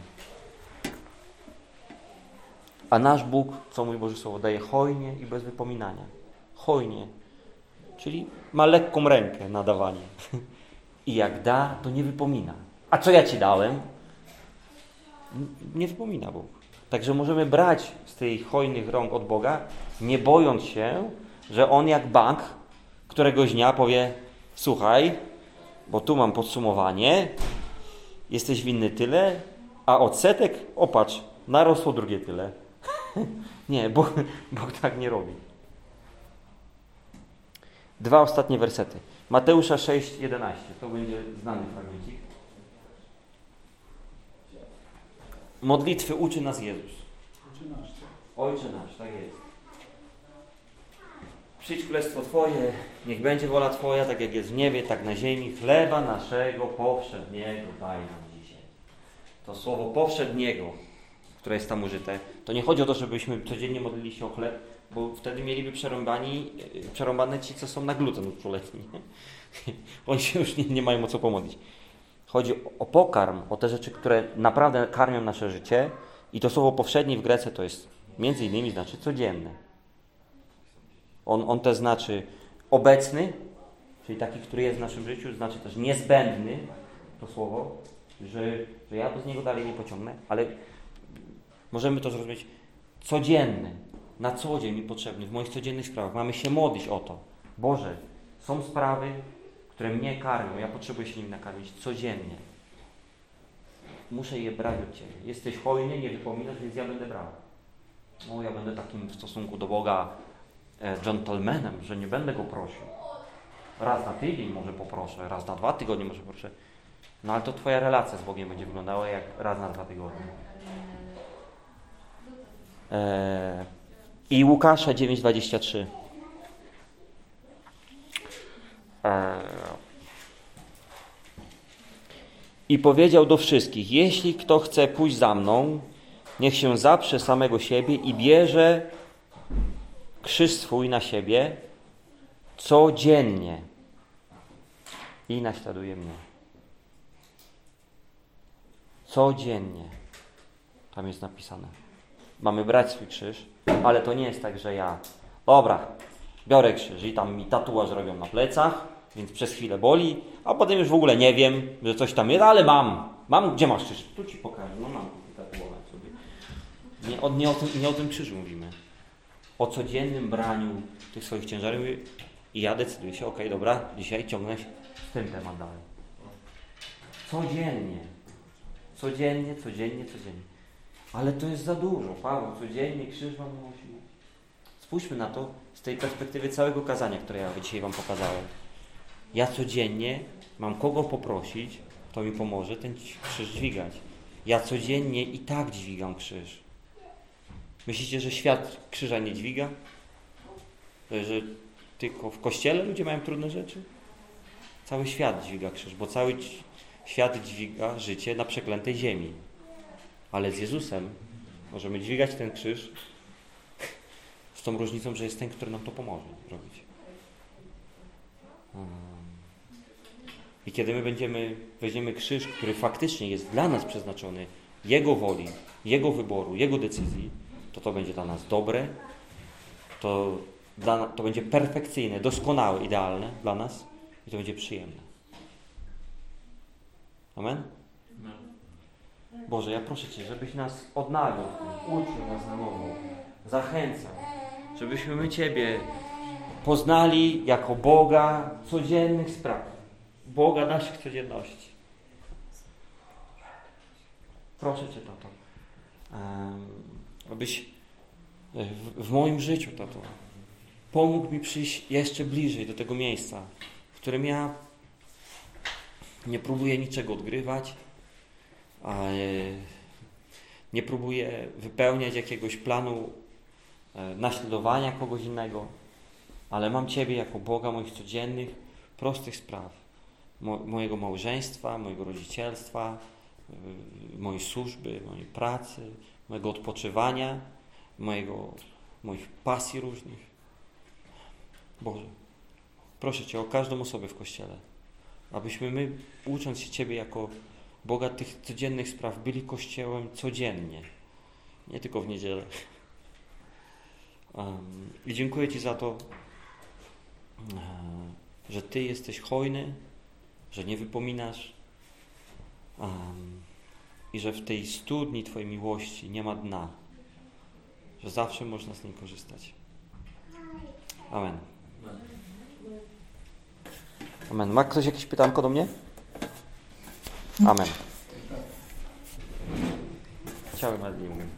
A 2.92 2.98
nasz 2.98 3.24
Bóg, 3.24 3.48
co 3.70 3.84
mój 3.84 3.98
Boże 3.98 4.16
Słowo, 4.16 4.38
daje 4.38 4.58
hojnie 4.58 5.14
i 5.20 5.26
bez 5.26 5.42
wypominania. 5.42 6.02
Hojnie. 6.54 7.06
Czyli 7.96 8.26
ma 8.52 8.66
lekką 8.66 9.08
rękę 9.08 9.48
na 9.48 9.62
dawanie. 9.62 10.00
I 11.06 11.14
jak 11.14 11.42
da, 11.42 11.74
to 11.82 11.90
nie 11.90 12.04
wypomina. 12.04 12.54
A 12.90 12.98
co 12.98 13.10
ja 13.10 13.22
Ci 13.22 13.38
dałem? 13.38 13.80
Nie 15.74 15.88
wypomina 15.88 16.32
Bóg. 16.32 16.46
Także 16.90 17.14
możemy 17.14 17.46
brać 17.46 17.92
z 18.06 18.14
tych 18.14 18.48
hojnych 18.48 18.88
rąk 18.88 19.12
od 19.12 19.26
Boga, 19.26 19.60
nie 20.00 20.18
bojąc 20.18 20.62
się, 20.62 21.10
że 21.50 21.70
On 21.70 21.88
jak 21.88 22.06
bank 22.06 22.38
któregoś 23.08 23.52
dnia 23.52 23.72
powie 23.72 24.12
słuchaj, 24.54 25.12
bo 25.88 26.00
tu 26.00 26.16
mam 26.16 26.32
podsumowanie, 26.32 27.28
jesteś 28.30 28.62
winny 28.62 28.90
tyle, 28.90 29.40
a 29.86 29.98
odsetek, 29.98 30.58
opatrz, 30.76 31.22
narosło 31.48 31.92
drugie 31.92 32.20
tyle. 32.20 32.61
nie, 33.68 33.90
Bóg, 33.90 34.12
Bóg 34.52 34.72
tak 34.72 34.98
nie 34.98 35.10
robi. 35.10 35.32
Dwa 38.00 38.20
ostatnie 38.20 38.58
wersety. 38.58 38.98
Mateusza 39.30 39.78
6, 39.78 40.18
11. 40.18 40.62
To 40.80 40.88
będzie 40.88 41.22
znany 41.42 41.62
fragmencik. 41.72 42.22
Modlitwy 45.62 46.14
uczy 46.14 46.40
nas 46.40 46.60
Jezus. 46.60 46.90
13. 47.54 47.92
Ojcze 48.36 48.64
nasz, 48.64 48.96
tak 48.98 49.06
jest. 49.06 49.42
Przyjdź 51.60 51.84
królestwo 51.84 52.22
Twoje, 52.22 52.72
niech 53.06 53.20
będzie 53.20 53.48
wola 53.48 53.70
Twoja, 53.70 54.04
tak 54.04 54.20
jak 54.20 54.34
jest 54.34 54.48
w 54.48 54.56
niebie, 54.56 54.82
tak 54.82 55.04
na 55.04 55.16
ziemi. 55.16 55.56
Chleba 55.56 56.00
naszego 56.00 56.66
powszedniego 56.66 57.68
daj 57.80 57.98
nam 57.98 58.40
dzisiaj. 58.40 58.62
To 59.46 59.54
słowo 59.54 59.84
powszedniego, 59.84 60.70
które 61.40 61.54
jest 61.56 61.68
tam 61.68 61.84
użyte, 61.84 62.18
to 62.44 62.52
nie 62.52 62.62
chodzi 62.62 62.82
o 62.82 62.86
to, 62.86 62.94
żebyśmy 62.94 63.40
codziennie 63.44 63.80
modlili 63.80 64.12
się 64.12 64.26
o 64.26 64.28
chleb, 64.28 64.58
bo 64.90 65.14
wtedy 65.14 65.42
mieliby 65.42 65.72
przerąbani, 65.72 66.52
e, 66.74 66.88
przerąbane 66.92 67.40
ci, 67.40 67.54
co 67.54 67.68
są 67.68 67.84
na 67.84 67.94
gluten 67.94 68.36
trzyletni. 68.38 68.80
Oni 70.06 70.20
się 70.20 70.40
już 70.40 70.56
nie, 70.56 70.64
nie 70.64 70.82
mają 70.82 71.04
o 71.04 71.06
co 71.06 71.18
pomodlić. 71.18 71.58
Chodzi 72.26 72.54
o 72.78 72.86
pokarm, 72.86 73.42
o 73.50 73.56
te 73.56 73.68
rzeczy, 73.68 73.90
które 73.90 74.24
naprawdę 74.36 74.86
karmią 74.92 75.20
nasze 75.20 75.50
życie. 75.50 75.90
I 76.32 76.40
to 76.40 76.50
słowo 76.50 76.72
powszedni 76.72 77.18
w 77.18 77.22
Grece 77.22 77.50
to 77.50 77.62
jest 77.62 77.88
między 78.18 78.44
innymi 78.44 78.70
znaczy 78.70 78.96
codzienny. 78.96 79.50
On, 81.26 81.44
on 81.50 81.60
też 81.60 81.76
znaczy 81.76 82.22
obecny, 82.70 83.32
czyli 84.06 84.18
taki, 84.18 84.38
który 84.38 84.62
jest 84.62 84.78
w 84.78 84.80
naszym 84.80 85.04
życiu, 85.04 85.34
znaczy 85.34 85.58
też 85.58 85.76
niezbędny, 85.76 86.58
to 87.20 87.26
słowo, 87.26 87.76
że, 88.20 88.58
że 88.90 88.96
ja 88.96 89.10
z 89.24 89.26
niego 89.26 89.42
dalej 89.42 89.66
nie 89.66 89.72
pociągnę, 89.72 90.14
ale 90.28 90.46
możemy 91.72 92.00
to 92.00 92.10
zrozumieć 92.10 92.46
codzienny, 93.00 93.70
na 94.20 94.32
co 94.32 94.58
dzień 94.58 94.74
mi 94.74 94.82
potrzebny, 94.82 95.26
w 95.26 95.32
moich 95.32 95.48
codziennych 95.48 95.86
sprawach. 95.86 96.14
Mamy 96.14 96.32
się 96.32 96.50
modlić 96.50 96.88
o 96.88 97.00
to. 97.00 97.18
Boże, 97.58 97.96
są 98.38 98.62
sprawy, 98.62 99.12
które 99.70 99.90
mnie 99.90 100.20
karmią, 100.20 100.58
ja 100.58 100.68
potrzebuję 100.68 101.06
się 101.06 101.16
nimi 101.16 101.30
nakarmić 101.30 101.72
codziennie. 101.72 102.36
Muszę 104.10 104.38
je 104.38 104.52
brać 104.52 104.80
od 104.80 104.94
Ciebie. 104.94 105.12
Jesteś 105.24 105.56
hojny, 105.56 105.98
nie 105.98 106.10
wypominasz, 106.10 106.56
więc 106.60 106.74
ja 106.74 106.84
będę 106.84 107.06
brał. 107.06 107.26
No, 108.28 108.42
ja 108.42 108.50
będę 108.50 108.76
takim 108.76 109.08
w 109.08 109.14
stosunku 109.14 109.56
do 109.56 109.68
Boga 109.68 110.08
e, 110.80 111.00
dżentelmenem, 111.00 111.82
że 111.82 111.96
nie 111.96 112.06
będę 112.06 112.32
Go 112.32 112.44
prosił. 112.44 112.82
Raz 113.80 114.06
na 114.06 114.12
tydzień 114.12 114.52
może 114.52 114.72
poproszę, 114.72 115.28
raz 115.28 115.46
na 115.46 115.56
dwa 115.56 115.72
tygodnie 115.72 116.04
może 116.04 116.20
poproszę. 116.20 116.50
No 117.24 117.32
ale 117.32 117.42
to 117.42 117.52
Twoja 117.52 117.80
relacja 117.80 118.18
z 118.18 118.22
Bogiem 118.22 118.48
będzie 118.48 118.66
wyglądała 118.66 119.08
jak 119.08 119.22
raz 119.38 119.58
na 119.58 119.68
dwa 119.68 119.84
tygodnie. 119.84 120.26
E, 122.92 123.64
I 124.30 124.44
Łukasza 124.44 124.92
9,23. 124.94 125.86
E, 129.04 129.40
I 132.68 132.78
powiedział 132.78 133.26
do 133.26 133.36
wszystkich: 133.36 133.90
Jeśli 133.90 134.34
kto 134.34 134.58
chce 134.58 134.88
pójść 134.88 135.16
za 135.16 135.34
mną, 135.34 135.80
niech 136.40 136.56
się 136.56 136.78
zaprze 136.78 137.20
samego 137.20 137.58
siebie 137.58 137.94
i 137.94 138.14
bierze 138.14 138.90
krzyż 140.22 140.52
swój 140.52 140.88
na 140.88 141.00
siebie 141.00 141.56
codziennie 142.56 143.60
i 145.28 145.42
naśladuje 145.42 145.96
mnie. 145.96 146.14
Codziennie. 149.06 149.84
Tam 150.94 151.06
jest 151.06 151.22
napisane. 151.22 151.81
Mamy 152.42 152.64
brać 152.64 152.90
swój 152.90 153.06
krzyż, 153.06 153.46
ale 153.84 154.00
to 154.00 154.14
nie 154.14 154.24
jest 154.24 154.42
tak, 154.42 154.58
że 154.58 154.74
ja, 154.74 154.98
dobra, 155.46 155.86
biorę 156.48 156.72
krzyż 156.72 157.02
i 157.04 157.12
tam 157.12 157.36
mi 157.36 157.44
tatuaż 157.44 157.90
robią 157.90 158.14
na 158.14 158.26
plecach, 158.26 158.86
więc 159.16 159.32
przez 159.32 159.52
chwilę 159.52 159.78
boli, 159.78 160.16
a 160.44 160.54
potem 160.54 160.78
już 160.78 160.88
w 160.88 160.94
ogóle 160.94 161.16
nie 161.16 161.34
wiem, 161.34 161.62
że 161.82 161.94
coś 161.94 162.12
tam 162.12 162.30
jest, 162.30 162.42
ale 162.42 162.64
mam. 162.64 163.08
Mam, 163.28 163.54
gdzie 163.56 163.66
masz 163.66 163.84
krzyż? 163.84 164.04
Tu 164.16 164.24
ci 164.24 164.36
pokażę, 164.36 164.74
no 164.80 164.88
mam 164.88 165.06
tatuować 165.36 165.88
sobie. 165.92 166.10
Nie, 167.08 167.20
o, 167.22 167.28
nie, 167.28 167.50
o 167.50 167.54
tym, 167.54 167.68
nie 167.82 167.88
o 167.88 167.92
tym 167.92 168.08
krzyżu 168.08 168.36
mówimy. 168.36 168.70
O 169.58 169.66
codziennym 169.66 170.30
braniu 170.30 170.82
tych 171.14 171.24
swoich 171.24 171.44
ciężarów 171.44 171.80
i 172.54 172.60
ja 172.60 172.74
decyduję 172.74 173.14
się, 173.14 173.26
okej, 173.26 173.50
dobra, 173.50 173.80
dzisiaj 173.98 174.26
ciągnę 174.26 174.58
się 174.58 174.64
z 175.10 175.12
tym 175.12 175.28
temat 175.28 175.58
dalej. 175.58 175.78
Codziennie. 177.30 177.98
Codziennie, 178.96 179.56
codziennie, 179.56 180.04
codziennie. 180.04 180.51
Ale 181.12 181.32
to 181.32 181.46
jest 181.46 181.64
za 181.64 181.74
dużo, 181.74 182.14
Paweł, 182.14 182.52
codziennie 182.60 183.06
krzyż 183.06 183.36
wam 183.36 183.48
nosi. 183.48 183.82
Spójrzmy 184.80 185.16
na 185.16 185.26
to 185.26 185.50
z 185.74 185.82
tej 185.82 185.96
perspektywy 185.96 186.48
całego 186.48 186.82
kazania, 186.82 187.18
które 187.18 187.38
ja 187.38 187.60
dzisiaj 187.62 187.80
wam 187.80 187.92
pokazałem. 187.92 188.44
Ja 189.34 189.46
codziennie 189.46 190.20
mam 190.58 190.74
kogo 190.74 191.04
poprosić, 191.04 191.78
kto 192.10 192.22
mi 192.22 192.32
pomoże 192.32 192.76
ten 192.76 192.94
krzyż 193.22 193.48
dźwigać. 193.48 193.92
Ja 194.46 194.60
codziennie 194.60 195.22
i 195.22 195.38
tak 195.38 195.70
dźwigam 195.70 196.14
krzyż. 196.14 196.62
Myślicie, 197.86 198.20
że 198.20 198.30
świat 198.30 198.76
krzyża 198.90 199.18
nie 199.18 199.32
dźwiga? 199.32 199.68
Że 201.10 201.40
tylko 201.98 202.30
w 202.30 202.40
kościele 202.40 202.82
ludzie 202.82 203.04
mają 203.04 203.20
trudne 203.20 203.50
rzeczy? 203.50 203.82
Cały 204.84 205.06
świat 205.06 205.46
dźwiga 205.46 205.70
krzyż, 205.70 205.94
bo 205.94 206.06
cały 206.06 206.36
świat 207.04 207.44
dźwiga 207.44 207.98
życie 207.98 208.34
na 208.34 208.44
przeklętej 208.44 208.94
ziemi. 208.94 209.32
Ale 210.32 210.52
z 210.52 210.58
Jezusem 210.58 211.08
możemy 211.72 212.00
dźwigać 212.00 212.34
ten 212.34 212.50
krzyż 212.50 212.92
z 214.54 214.62
tą 214.62 214.78
różnicą, 214.78 215.14
że 215.14 215.24
jest 215.24 215.38
ten, 215.38 215.48
który 215.48 215.70
nam 215.70 215.80
to 215.80 215.90
pomoże 215.90 216.24
robić. 216.50 216.72
I 220.66 220.72
kiedy 220.72 220.94
my 220.94 221.02
będziemy, 221.02 221.56
weźmiemy 221.80 222.12
krzyż, 222.12 222.46
który 222.46 222.74
faktycznie 222.74 223.28
jest 223.28 223.50
dla 223.50 223.68
nas 223.68 223.84
przeznaczony, 223.84 224.46
Jego 224.84 225.16
woli, 225.16 225.48
Jego 225.84 226.12
wyboru, 226.12 226.56
Jego 226.56 226.78
decyzji, 226.78 227.30
to 227.72 227.80
to 227.80 227.92
będzie 227.92 228.14
dla 228.14 228.24
nas 228.24 228.48
dobre, 228.48 228.88
to, 230.00 230.38
dla, 230.78 231.06
to 231.06 231.22
będzie 231.22 231.42
perfekcyjne, 231.42 232.20
doskonałe, 232.20 232.84
idealne 232.84 233.30
dla 233.42 233.54
nas 233.54 233.86
i 234.26 234.30
to 234.30 234.36
będzie 234.36 234.54
przyjemne. 234.54 235.02
Amen? 237.36 237.62
Boże, 239.52 239.70
ja 239.70 239.80
proszę 239.80 240.08
Cię, 240.08 240.24
żebyś 240.24 240.54
nas 240.54 240.86
odnawiał, 240.94 241.46
uczył 241.86 242.26
nas 242.28 242.46
na 242.46 242.56
nowo, 242.56 242.88
zachęcał, 243.46 244.12
żebyśmy 244.78 245.16
my 245.16 245.28
Ciebie 245.28 245.80
poznali 246.64 247.46
jako 247.46 247.74
Boga 247.74 248.50
codziennych 248.70 249.30
spraw, 249.30 249.62
Boga 250.26 250.66
naszych 250.66 250.98
codzienności. 250.98 251.68
Proszę 254.60 254.82
Cię, 254.82 255.00
Tato, 255.00 255.28
abyś 257.32 257.64
w, 258.54 259.06
w 259.06 259.10
moim 259.10 259.40
życiu, 259.40 259.70
Tato, 259.70 260.00
pomógł 260.92 261.30
mi 261.30 261.40
przyjść 261.40 261.90
jeszcze 261.90 262.24
bliżej 262.24 262.66
do 262.66 262.74
tego 262.74 262.94
miejsca, 262.94 263.42
w 263.92 263.96
którym 263.96 264.24
ja 264.24 264.54
nie 266.26 266.38
próbuję 266.38 266.78
niczego 266.78 267.12
odgrywać, 267.12 267.74
nie 270.72 270.82
próbuję 270.82 271.48
wypełniać 271.58 272.14
jakiegoś 272.14 272.56
planu 272.56 273.10
naśladowania 274.16 274.92
kogoś 274.92 275.22
innego, 275.22 275.66
ale 276.50 276.70
mam 276.70 276.88
Ciebie 276.88 277.16
jako 277.16 277.38
Boga 277.38 277.72
moich 277.72 277.92
codziennych, 277.92 278.54
prostych 278.96 279.36
spraw. 279.36 279.82
Mo 280.40 280.58
mojego 280.58 280.96
małżeństwa, 280.96 281.78
mojego 281.78 282.04
rodzicielstwa, 282.04 282.98
mojej 284.18 284.40
służby, 284.40 285.00
mojej 285.06 285.24
pracy, 285.24 285.90
mojego 286.28 286.50
odpoczywania, 286.50 287.40
mojego, 287.98 288.54
moich 289.04 289.28
pasji 289.28 289.80
różnych. 289.80 290.18
Boże, 291.80 292.04
proszę 293.00 293.26
Cię 293.26 293.40
o 293.40 293.44
każdą 293.44 293.80
osobę 293.80 294.08
w 294.08 294.16
Kościele, 294.16 294.56
abyśmy 295.32 295.70
my, 295.70 295.92
ucząc 296.24 296.58
się 296.58 296.70
Ciebie 296.70 296.96
jako 296.96 297.28
Boga 297.84 298.10
tych 298.10 298.40
codziennych 298.42 298.88
spraw, 298.88 299.18
byli 299.18 299.42
Kościołem 299.42 300.08
codziennie, 300.14 300.82
nie 301.68 301.80
tylko 301.80 302.00
w 302.00 302.08
niedzielę. 302.08 302.44
I 305.06 305.14
dziękuję 305.14 305.48
Ci 305.48 305.60
za 305.60 305.74
to, 305.74 305.98
że 308.50 308.62
Ty 308.62 308.82
jesteś 308.82 309.20
hojny, 309.20 309.74
że 310.52 310.64
nie 310.64 310.76
wypominasz 310.76 311.52
i 314.12 314.20
że 314.20 314.32
w 314.32 314.44
tej 314.44 314.66
studni 314.66 315.24
Twojej 315.24 315.48
miłości 315.48 316.10
nie 316.10 316.22
ma 316.22 316.34
dna, 316.34 316.68
że 318.02 318.10
zawsze 318.10 318.44
można 318.44 318.74
z 318.74 318.84
niej 318.84 318.92
korzystać. 318.92 319.54
Amen. 321.10 321.38
Amen. 324.30 324.52
Ma 324.52 324.64
ktoś 324.64 324.86
jakieś 324.86 325.06
pytanko 325.06 325.42
do 325.42 325.48
mnie? 325.48 325.66
Amen. 327.40 327.66
Chciałem, 330.54 330.82
ale 330.82 330.96
nie 330.96 331.08
umiem. 331.08 331.28